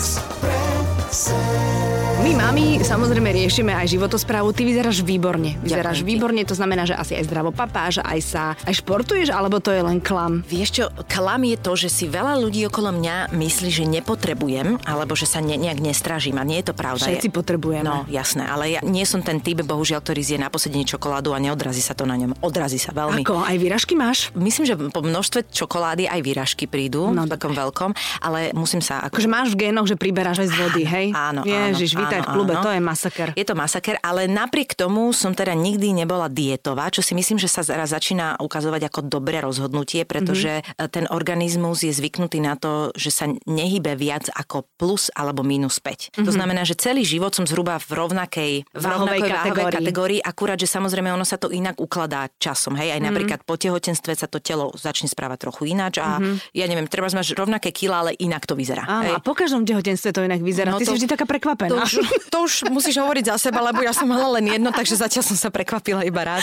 Expressão. 0.03 1.92
My, 2.23 2.38
mami, 2.38 2.79
samozrejme 2.79 3.35
riešime 3.35 3.75
aj 3.75 3.99
životosprávu. 3.99 4.55
Ty 4.55 4.62
vyzeráš 4.62 5.02
výborne. 5.02 5.59
Vyzeráš 5.59 6.07
Ďakujem 6.07 6.11
výborne, 6.14 6.43
to 6.47 6.55
znamená, 6.55 6.87
že 6.87 6.95
asi 6.95 7.19
aj 7.19 7.26
zdravo 7.26 7.50
papáš, 7.50 7.99
aj 7.99 8.21
sa 8.23 8.45
aj 8.62 8.79
športuješ, 8.79 9.35
alebo 9.35 9.59
to 9.59 9.75
je 9.75 9.83
len 9.83 9.99
klam? 9.99 10.47
Vieš 10.47 10.71
čo, 10.71 10.85
klam 11.11 11.43
je 11.43 11.59
to, 11.59 11.75
že 11.75 11.91
si 11.91 12.07
veľa 12.07 12.38
ľudí 12.38 12.62
okolo 12.71 12.95
mňa 12.95 13.35
myslí, 13.35 13.71
že 13.75 13.85
nepotrebujem, 13.91 14.79
alebo 14.87 15.19
že 15.19 15.26
sa 15.26 15.43
ne, 15.43 15.59
nejak 15.59 15.83
nestražím 15.83 16.38
a 16.38 16.47
nie 16.47 16.62
je 16.62 16.71
to 16.71 16.75
pravda. 16.79 17.11
Všetci 17.11 17.35
potrebujeme. 17.35 17.91
No, 17.91 18.07
jasné, 18.07 18.47
ale 18.47 18.79
ja 18.79 18.81
nie 18.87 19.02
som 19.02 19.19
ten 19.19 19.43
typ, 19.43 19.67
bohužiaľ, 19.67 19.99
ktorý 20.07 20.23
zje 20.23 20.38
na 20.38 20.47
posedení 20.47 20.87
čokoládu 20.87 21.35
a 21.35 21.43
neodrazí 21.43 21.83
sa 21.83 21.99
to 21.99 22.07
na 22.07 22.14
ňom. 22.14 22.38
Odrazí 22.38 22.79
sa 22.79 22.95
veľmi. 22.95 23.26
Ako? 23.26 23.43
Aj 23.43 23.59
výražky 23.59 23.99
máš? 23.99 24.31
Myslím, 24.38 24.71
že 24.71 24.79
po 24.79 25.02
množstve 25.02 25.50
čokolády 25.50 26.07
aj 26.07 26.23
výražky 26.23 26.71
prídu, 26.71 27.11
no, 27.11 27.26
v 27.26 27.35
takom 27.35 27.50
veľkom, 27.50 27.91
ale 28.23 28.55
musím 28.55 28.79
sa... 28.79 29.11
Ako... 29.11 29.19
Akože 29.19 29.26
máš 29.26 29.50
v 29.59 29.67
génoch, 29.67 29.91
že 29.91 29.99
priberáš 29.99 30.47
aj 30.47 30.49
z 30.49 30.55
vody, 30.55 30.83
hej? 30.87 31.07
Áno, 31.11 31.43
Ježiš, 31.43 31.99
áno, 31.99 32.12
to 32.12 32.19
je 32.21 32.23
v 32.23 32.28
klube, 32.28 32.54
to 32.61 32.71
je 32.71 32.81
masaker. 32.85 33.28
Je 33.33 33.45
to 33.49 33.54
masaker, 33.57 33.97
ale 34.04 34.28
napriek 34.28 34.76
tomu 34.76 35.16
som 35.16 35.33
teda 35.33 35.57
nikdy 35.57 35.97
nebola 35.97 36.28
dietová, 36.28 36.92
čo 36.92 37.00
si 37.00 37.16
myslím, 37.16 37.40
že 37.40 37.49
sa 37.49 37.64
teraz 37.64 37.97
začína 37.97 38.37
ukazovať 38.37 38.92
ako 38.92 39.00
dobré 39.09 39.40
rozhodnutie, 39.40 40.04
pretože 40.04 40.61
mm-hmm. 40.61 40.88
ten 40.92 41.04
organizmus 41.09 41.81
je 41.81 41.92
zvyknutý 41.92 42.45
na 42.45 42.61
to, 42.61 42.92
že 42.92 43.09
sa 43.09 43.25
nehybe 43.49 43.97
viac 43.97 44.28
ako 44.37 44.69
plus 44.76 45.09
alebo 45.16 45.40
minus 45.40 45.81
5. 45.81 46.12
Mm-hmm. 46.12 46.25
To 46.28 46.31
mhm. 46.31 46.37
znamená, 46.37 46.62
že 46.69 46.76
celý 46.76 47.02
život 47.09 47.33
som 47.33 47.49
zhruba 47.49 47.81
v 47.81 47.90
rovnakej, 47.97 48.52
v 48.69 48.83
váhovej 48.83 49.25
rovnakej 49.25 49.31
kategórii. 49.31 49.57
váhovej 49.57 49.78
kategórii, 49.81 50.21
akurát, 50.21 50.59
že 50.61 50.69
samozrejme 50.69 51.09
ono 51.09 51.25
sa 51.25 51.40
to 51.40 51.49
inak 51.49 51.81
ukladá 51.81 52.28
časom. 52.37 52.76
Hej, 52.76 52.99
aj 52.99 53.00
Mhm. 53.00 53.07
napríklad 53.09 53.40
po 53.49 53.57
tehotenstve 53.57 54.12
sa 54.12 54.28
to 54.28 54.42
telo 54.42 54.69
začne 54.76 55.09
správať 55.09 55.49
trochu 55.49 55.73
ináč 55.73 56.02
a 56.02 56.19
ja 56.52 56.66
neviem, 56.69 56.85
treba 56.90 57.09
máš 57.12 57.33
rovnaké 57.38 57.71
kila, 57.71 58.02
ale 58.02 58.12
inak 58.19 58.45
to 58.45 58.59
vyzerá. 58.59 58.83
Áno, 58.85 59.07
hej. 59.07 59.14
a 59.14 59.19
po 59.23 59.33
každom 59.33 59.62
tehotenstve 59.62 60.11
to 60.11 60.21
inak 60.26 60.42
vyzerá. 60.42 60.75
No 60.75 60.81
Ty 60.81 60.88
to- 60.88 60.92
si 60.92 61.04
vždy 61.04 61.09
taká 61.14 61.25
To 61.25 61.31
prekvapená. 61.31 61.83
už, 61.87 62.02
to 62.33 62.37
už 62.45 62.69
musíš 62.69 62.99
hovoriť 62.99 63.25
za 63.33 63.51
seba, 63.51 63.63
lebo 63.63 63.81
ja 63.81 63.93
som 63.95 64.09
mala 64.09 64.39
len 64.39 64.51
jedno, 64.51 64.71
takže 64.71 64.99
zatiaľ 64.99 65.25
som 65.25 65.37
sa 65.39 65.49
prekvapila 65.49 66.03
iba 66.03 66.23
raz. 66.23 66.43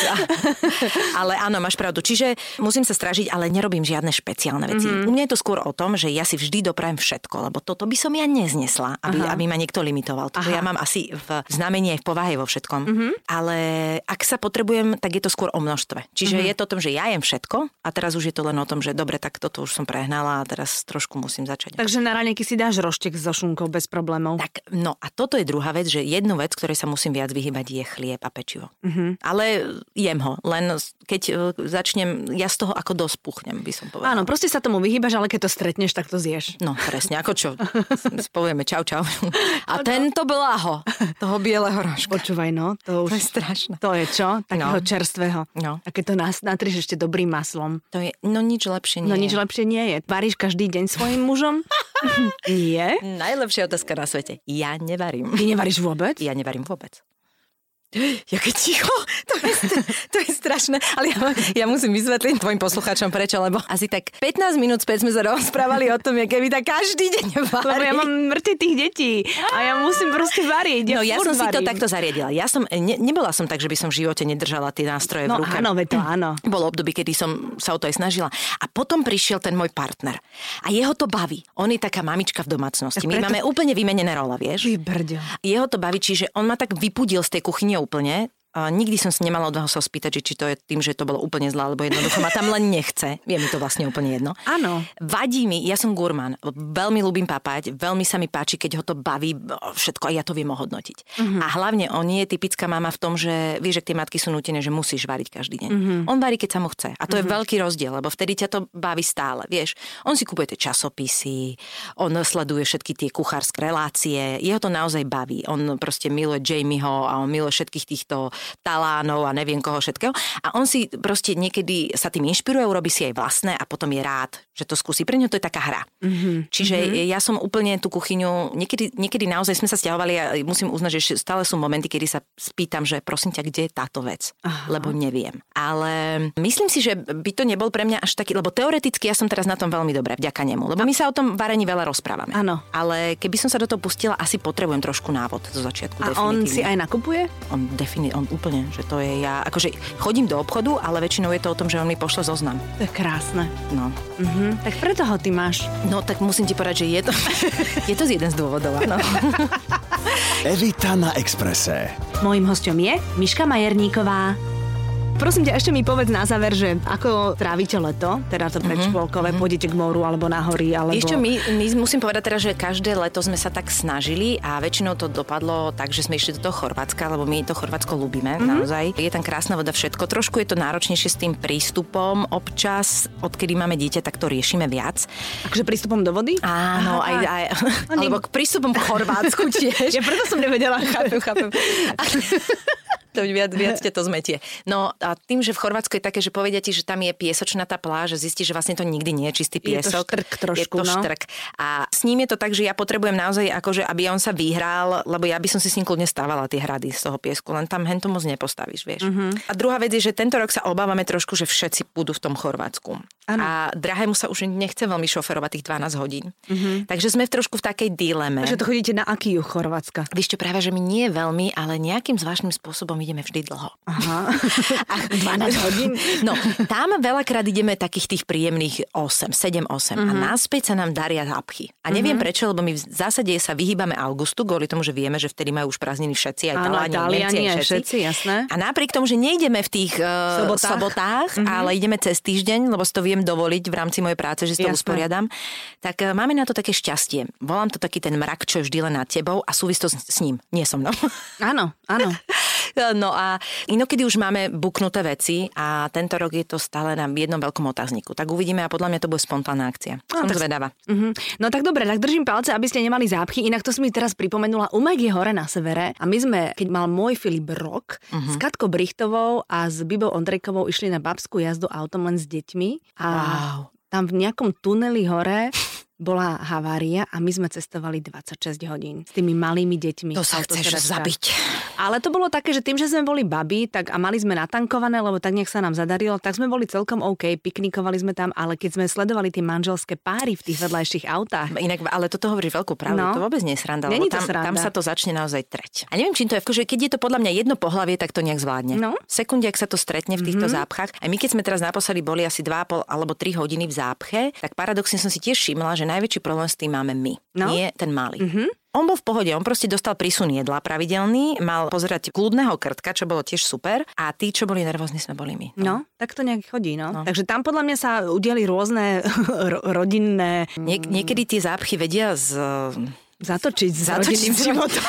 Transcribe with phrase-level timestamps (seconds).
[1.16, 2.00] Ale áno, máš pravdu.
[2.04, 4.88] Čiže musím sa stražiť, ale nerobím žiadne špeciálne veci.
[4.88, 4.96] Mhm.
[5.00, 5.08] Mm-hmm.
[5.08, 7.86] U mňa je to skôr o tom, že ja si vždy doprajem všetko, lebo toto
[7.86, 10.32] by som ja neznesla, aby, aby ma niekto limitoval.
[10.34, 10.52] Mhm.
[10.52, 12.82] ja mám asi v znamení aj v povahe vo všetkom.
[12.86, 13.12] Mm-hmm.
[13.30, 13.58] Ale
[14.06, 16.06] ak sa potrebujem, tak je to skôr o množstve.
[16.14, 16.40] Čiže Mhm.
[16.40, 16.50] mm-hmm.
[16.50, 18.66] je to o tom, že ja jem všetko a teraz už je to len o
[18.68, 21.76] tom, že dobre, tak toto už som prehnala a teraz trošku musím začať.
[21.76, 24.38] Takže na raňajky si dáš roštek so šunkou bez problémov.
[24.40, 27.66] Tak, no a toto je druhá vec, že jednu vec, ktorej sa musím viac vyhybať,
[27.68, 28.70] je chlieb a pečivo.
[28.82, 28.90] Mhm.
[28.90, 29.10] Uh-huh.
[29.20, 29.44] Ale
[29.94, 34.14] jem ho, len keď e, začnem, ja z toho ako dosť puchnem, by som povedala.
[34.14, 36.60] Áno, proste sa tomu vyhýbaš, ale keď to stretneš, tak to zješ.
[36.60, 37.50] No, presne, ako čo?
[38.36, 39.02] Povieme čau, čau.
[39.66, 40.86] A tento bláho
[41.18, 42.14] toho bieleho rožka.
[42.14, 43.10] Počúvaj, no, to už...
[43.10, 43.74] To je strašné.
[43.80, 44.30] To je čo?
[44.46, 44.86] Takého No.
[44.86, 45.40] čerstvého.
[45.56, 45.80] No.
[45.82, 47.80] A keď to nas, natrieš ešte dobrým maslom.
[47.90, 49.24] To je, no nič lepšie nie No je.
[49.24, 49.98] nič lepšie nie je.
[50.06, 51.64] Varíš každý deň svojim mužom?
[52.46, 53.00] nie.
[53.00, 54.44] Najlepšia otázka na svete.
[54.46, 55.32] Ja nevarím.
[55.40, 56.20] Ty nevaríš vôbec?
[56.20, 57.00] Ja nevarím vôbec.
[58.30, 58.94] Jaké ticho,
[59.30, 59.54] to je,
[60.08, 61.18] to je strašné, ale ja,
[61.56, 65.90] ja musím vysvetliť tvojim poslucháčom prečo, lebo asi tak 15 minút späť sme sa rozprávali
[65.90, 67.84] o tom, že keby tak každý deň Lebo varí.
[67.84, 69.12] ja mám mŕte tých detí
[69.50, 70.86] a ja musím proste variť.
[70.88, 71.66] No ja som si to varím.
[71.66, 72.30] takto zariadila.
[72.30, 75.42] Ja som, ne, nebola som tak, že by som v živote nedržala tie nástroje No
[75.42, 75.58] v ruke.
[75.58, 76.30] áno, to áno.
[76.46, 78.30] Bolo obdobie, kedy som sa o to aj snažila.
[78.62, 80.22] A potom prišiel ten môj partner.
[80.62, 81.42] A jeho to baví.
[81.56, 83.02] On je taká mamička v domácnosti.
[83.04, 84.70] My preto- máme úplne vymenené role, vieš?
[84.70, 85.18] Ty brďo.
[85.42, 88.30] Jeho to baví, čiže on ma tak vypudil z tej kuchyne úplne.
[88.58, 90.98] A nikdy som si nemala od neho sa spýtať, že či to je tým, že
[90.98, 93.22] to bolo úplne zlé, alebo jednoducho ma tam len nechce.
[93.22, 94.34] Je mi to vlastne úplne jedno.
[94.50, 94.82] Áno.
[94.98, 98.98] Vadí mi, ja som gurmán, veľmi ľúbim papať, veľmi sa mi páči, keď ho to
[98.98, 101.22] baví všetko a ja to viem ohodnotiť.
[101.40, 104.66] A hlavne on je typická mama v tom, že vieš, že tie matky sú nutené,
[104.66, 105.70] že musíš variť každý deň.
[106.10, 106.98] On varí, keď sa mu chce.
[106.98, 109.46] A to je veľký rozdiel, lebo vtedy ťa to baví stále.
[109.46, 109.78] Vieš,
[110.10, 111.54] on si kupuje tie časopisy,
[112.02, 115.46] on sleduje všetky tie kuchárske relácie, jeho to naozaj baví.
[115.46, 120.14] On proste miluje Jamieho a on miluje všetkých týchto talánov a neviem koho všetkého.
[120.46, 124.02] A on si proste niekedy sa tým inšpiruje, urobí si aj vlastné a potom je
[124.02, 125.08] rád, že to skúsi.
[125.08, 125.82] Pre ňo to je taká hra.
[126.04, 126.52] Mm-hmm.
[126.52, 127.08] Čiže mm-hmm.
[127.10, 131.20] ja som úplne tú kuchyňu, niekedy, niekedy naozaj sme sa stiahovali a musím uznať, že
[131.20, 134.32] stále sú momenty, kedy sa spýtam, že prosím ťa, kde je táto vec?
[134.46, 134.70] Aha.
[134.70, 135.42] Lebo neviem.
[135.56, 135.92] Ale
[136.38, 139.50] myslím si, že by to nebol pre mňa až taký, lebo teoreticky ja som teraz
[139.50, 140.76] na tom veľmi dobre, vďaka nemu.
[140.76, 142.36] Lebo my sa o tom varení veľa rozprávame.
[142.38, 142.62] Áno.
[142.70, 146.00] Ale keby som sa do toho pustila, asi potrebujem trošku návod zo začiatku.
[146.06, 147.26] A on si aj nakupuje?
[147.50, 151.42] On, defini- on úplne, že to je ja, akože chodím do obchodu, ale väčšinou je
[151.42, 152.58] to o tom, že on mi pošle zoznam.
[152.80, 153.50] To je krásne.
[153.74, 153.92] No.
[154.22, 154.64] Mhm.
[154.66, 155.66] Tak preto ho ty máš.
[155.90, 157.14] no, tak musím ti povedať, že je to,
[157.92, 158.98] je to z jeden z dôvodov, áno.
[160.48, 161.92] Evita na Exprese.
[162.24, 164.49] Mojím hostom je Miška Majerníková.
[165.20, 169.42] Prosím ťa, ešte mi povedz na záver, že ako trávite leto, teda to predškolkové, mm-hmm.
[169.44, 170.96] pôjdete k moru alebo na hory, alebo...
[170.96, 174.96] Čo, my, my musím povedať teraz, že každé leto sme sa tak snažili a väčšinou
[174.96, 178.48] to dopadlo tak, že sme išli do toho Chorvátska, lebo my to Chorvátsko ľúbime, mm-hmm.
[178.48, 178.86] naozaj.
[178.96, 180.08] Je tam krásna voda, všetko.
[180.08, 182.24] Trošku je to náročnejšie s tým prístupom.
[182.32, 185.04] Občas, odkedy máme dieťa, tak to riešime viac.
[185.44, 186.40] Akože prístupom do vody?
[186.40, 187.44] Áno, aj, aj,
[187.92, 189.92] alebo k prístupom k Chorvátsku tiež.
[189.92, 190.80] Ja preto som nevedela.
[190.96, 191.52] chápem, chápem.
[193.20, 194.40] To viac, viac ťa to zmetie.
[194.64, 197.68] No a tým, že v Chorvátsku je také, že povedia ti, že tam je piesočná
[197.68, 200.08] tá pláž, že zistíš, že vlastne to nikdy nie je čistý Je to piesok.
[200.08, 200.94] štrk trošku, Je to no.
[201.04, 201.22] štrk.
[201.60, 205.04] A s ním je to tak, že ja potrebujem naozaj, akože, aby on sa vyhral,
[205.04, 207.68] lebo ja by som si s ním kľudne stávala tie hrady z toho piesku, len
[207.68, 209.04] tam hen to moc nepostavíš, vieš.
[209.04, 209.50] Mhm.
[209.50, 212.34] A druhá vec je, že tento rok sa obávame trošku, že všetci budú v tom
[212.40, 212.96] Chorvátsku.
[213.30, 213.42] Áno.
[213.46, 216.26] A drahému sa už nechce veľmi šoferovať tých 12 hodín.
[216.90, 218.42] Takže sme trošku v takej dileme.
[218.42, 220.10] Takže to chodíte na aký juh Chorvátska?
[220.10, 223.74] Vieš čo, práve, že my nie veľmi, ale nejakým zvláštnym spôsobom ideme vždy dlho.
[223.90, 224.30] Aha.
[224.94, 225.18] A 12
[225.66, 225.90] hodín?
[226.22, 226.38] No,
[226.70, 229.98] tam veľakrát ideme takých tých príjemných 8, 7, 8 uh-huh.
[229.98, 230.22] a Mhm.
[230.22, 231.74] naspäť sa nám daria zápchy.
[231.82, 232.22] A neviem uh-huh.
[232.22, 235.74] prečo, lebo my v zásade sa vyhýbame augustu, kvôli tomu, že vieme, že vtedy majú
[235.74, 237.66] už prázdniny všetci, aj Taliani, Nemci, aj všetci.
[237.66, 238.36] všetci, jasné.
[238.46, 240.70] A napriek tomu, že nejdeme v tých uh, Sobotách.
[240.78, 241.48] Sobotách, uh-huh.
[241.50, 244.62] ale ideme cez týždeň, lebo si to viem dovoliť v rámci mojej práce, že si
[244.62, 244.78] to Jasné.
[244.78, 245.26] usporiadam,
[245.82, 247.26] tak uh, máme na to také šťastie.
[247.42, 249.96] Volám to taký ten mrak, čo je vždy len nad tebou a súvisí to s,
[249.98, 250.92] s ním, nie so mnou.
[251.40, 252.10] Áno, áno.
[252.98, 257.40] No a inokedy už máme buknuté veci a tento rok je to stále na jednom
[257.40, 258.14] veľkom otázniku.
[258.14, 260.02] Tak uvidíme a podľa mňa to bude spontánna akcia.
[260.12, 260.40] No, Som tak...
[260.42, 260.68] zvedavá.
[260.90, 261.12] Uh-huh.
[261.42, 263.46] No tak dobre, tak držím palce, aby ste nemali zápchy.
[263.46, 264.74] Inak to si mi teraz pripomenula.
[264.76, 268.34] Umek je hore na severe a my sme, keď mal môj Filip rok, uh-huh.
[268.34, 273.02] s Katkou Brichtovou a s Bibou Ondrejkovou išli na babskú jazdu autom len s deťmi.
[273.02, 273.62] A wow.
[273.90, 275.54] tam v nejakom tuneli hore
[276.00, 280.16] bola havária a my sme cestovali 26 hodín s tými malými deťmi.
[280.16, 281.24] To sa chceš zabiť.
[281.76, 285.04] Ale to bolo také, že tým, že sme boli baby tak a mali sme natankované,
[285.04, 288.56] lebo tak nech sa nám zadarilo, tak sme boli celkom OK, piknikovali sme tam, ale
[288.56, 291.52] keď sme sledovali tie manželské páry v tých vedľajších autách.
[291.60, 294.48] Inak, ale toto hovorí veľkú pravdu, no, to vôbec nie je sranda, lebo tam, sranda.
[294.48, 295.92] tam sa to začne naozaj treť.
[295.92, 298.24] A neviem, čím to je, že keď je to podľa mňa jedno pohlavie, tak to
[298.24, 298.80] nejak zvládne.
[298.80, 298.96] No.
[299.04, 300.64] Sekunde, ak sa to stretne v týchto mm-hmm.
[300.64, 300.90] zápchách.
[301.00, 304.56] A my keď sme teraz naposledy boli asi 2,5 alebo 3 hodiny v zápche, tak
[304.56, 307.50] paradoxne som si tiež všimla, že najväčší problém s tým máme my, no.
[307.50, 308.22] nie ten malý.
[308.22, 308.50] Mm-hmm.
[308.78, 313.10] On bol v pohode, on proste dostal prísun jedla pravidelný, mal pozerať kľudného krtka, čo
[313.10, 315.58] bolo tiež super a tí, čo boli nervózni, sme boli my.
[315.58, 316.94] No, no tak to nejak chodí, no.
[316.94, 317.02] no.
[317.02, 319.02] Takže tam podľa mňa sa udiali rôzne
[319.78, 320.46] rodinné...
[320.62, 322.38] Nie, niekedy tie zápchy vedia z
[323.20, 324.86] zatočiť s zatočiť životom.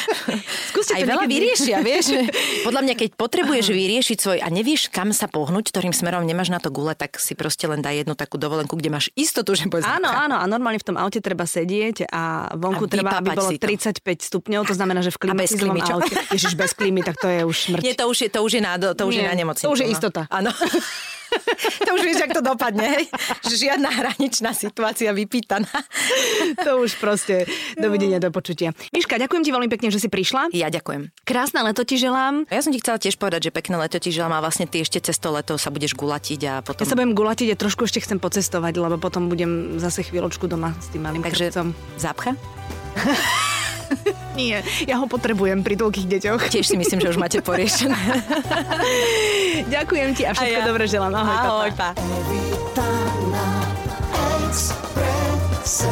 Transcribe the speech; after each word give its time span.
Skúste 0.72 0.96
Aj 0.96 1.04
veľa 1.04 1.28
vyriešia, 1.28 1.84
vieš. 1.84 2.16
Podľa 2.66 2.80
mňa, 2.88 2.94
keď 2.96 3.08
potrebuješ 3.20 3.66
vyriešiť 3.68 4.16
svoj 4.16 4.38
a 4.40 4.48
nevieš, 4.48 4.88
kam 4.88 5.12
sa 5.12 5.28
pohnúť, 5.28 5.68
ktorým 5.68 5.92
smerom 5.92 6.24
nemáš 6.24 6.48
na 6.48 6.56
to 6.56 6.72
gule, 6.72 6.96
tak 6.96 7.20
si 7.20 7.36
proste 7.36 7.68
len 7.68 7.84
daj 7.84 8.04
jednu 8.04 8.16
takú 8.16 8.40
dovolenku, 8.40 8.80
kde 8.80 8.88
máš 8.88 9.12
istotu, 9.12 9.52
že 9.52 9.68
bude 9.68 9.84
Áno, 9.84 10.08
áno, 10.08 10.40
a 10.40 10.44
normálne 10.48 10.80
v 10.80 10.88
tom 10.88 10.96
aute 10.96 11.20
treba 11.20 11.44
sedieť 11.44 12.08
a 12.08 12.56
vonku 12.56 12.88
a 12.88 12.90
treba, 12.90 13.20
aby 13.20 13.36
bolo 13.36 13.52
35 13.52 14.00
stupňov, 14.00 14.64
to 14.64 14.74
znamená, 14.74 15.04
že 15.04 15.12
v 15.12 15.28
klimatizovanom 15.28 15.84
aute. 16.00 16.16
Ježiš, 16.32 16.56
bez 16.56 16.72
klímy, 16.72 17.04
tak 17.04 17.20
to 17.20 17.28
je 17.28 17.44
už 17.44 17.56
smrť. 17.68 17.82
Nie, 17.84 17.92
to 17.92 18.08
už 18.08 18.16
je, 18.24 18.28
to 18.32 18.40
už 18.40 18.52
je 18.56 18.62
na, 18.64 18.80
to 18.80 19.04
už 19.04 19.14
Nie, 19.20 19.28
je 19.28 19.28
na 19.28 19.34
nemocnicu. 19.36 19.68
To 19.68 19.72
už 19.76 19.84
je 19.84 19.88
no. 19.88 19.92
istota. 19.92 20.24
Áno. 20.32 20.48
to 21.86 21.90
už 21.94 22.02
vieš, 22.02 22.20
ak 22.26 22.32
to 22.34 22.42
dopadne, 22.42 22.86
hej? 22.86 23.04
Žiadna 23.46 23.90
hraničná 23.90 24.50
situácia 24.54 25.10
vypýtaná. 25.14 25.70
to 26.66 26.82
už 26.82 26.96
proste 26.98 27.46
dovidenia 27.78 28.18
do 28.18 28.30
počutia. 28.34 28.72
Miška, 28.94 29.18
ďakujem 29.18 29.42
ti 29.46 29.50
veľmi 29.50 29.68
pekne, 29.70 29.88
že 29.92 30.02
si 30.02 30.08
prišla. 30.08 30.52
Ja 30.54 30.68
ďakujem. 30.70 31.10
Krásne 31.24 31.62
leto 31.62 31.82
ti 31.86 31.96
želám. 32.00 32.46
Ja 32.50 32.62
som 32.62 32.72
ti 32.74 32.80
chcela 32.82 32.98
tiež 32.98 33.16
povedať, 33.16 33.50
že 33.50 33.54
pekné 33.54 33.76
leto 33.78 33.98
ti 34.02 34.10
želám 34.10 34.38
a 34.38 34.44
vlastne 34.44 34.66
ty 34.66 34.82
ešte 34.82 35.00
cez 35.00 35.16
to 35.18 35.30
leto 35.30 35.56
sa 35.56 35.70
budeš 35.72 35.94
gulatiť 35.94 36.40
a 36.46 36.54
potom... 36.64 36.82
Ja 36.84 36.90
sa 36.90 36.98
budem 36.98 37.14
gulatiť 37.14 37.54
a 37.54 37.56
trošku 37.58 37.86
ešte 37.86 38.02
chcem 38.02 38.18
pocestovať, 38.18 38.74
lebo 38.80 38.96
potom 38.98 39.30
budem 39.30 39.78
zase 39.78 40.06
chvíľočku 40.06 40.46
doma 40.50 40.74
s 40.78 40.90
tým 40.92 41.06
malým 41.06 41.22
Takže 41.22 41.52
krpcom. 41.52 41.68
zápcha? 41.98 42.32
Nie, 44.40 44.64
ja 44.88 44.96
ho 44.96 45.04
potrebujem 45.04 45.60
pri 45.60 45.76
toľkých 45.76 46.06
deťoch. 46.08 46.48
Tiež 46.48 46.64
si 46.64 46.80
myslím, 46.80 47.04
že 47.04 47.12
už 47.12 47.20
máte 47.20 47.44
poriešené. 47.44 47.94
Ďakujem 49.74 50.08
ti 50.16 50.24
a 50.24 50.32
všetko 50.32 50.60
ja. 50.64 50.66
dobré 50.66 50.88
želám. 50.88 51.12
Ahoj, 51.12 51.36
Ahoj 51.36 51.70
papa. 51.76 51.92
Pa. 52.72 52.88
Express. 54.48 55.84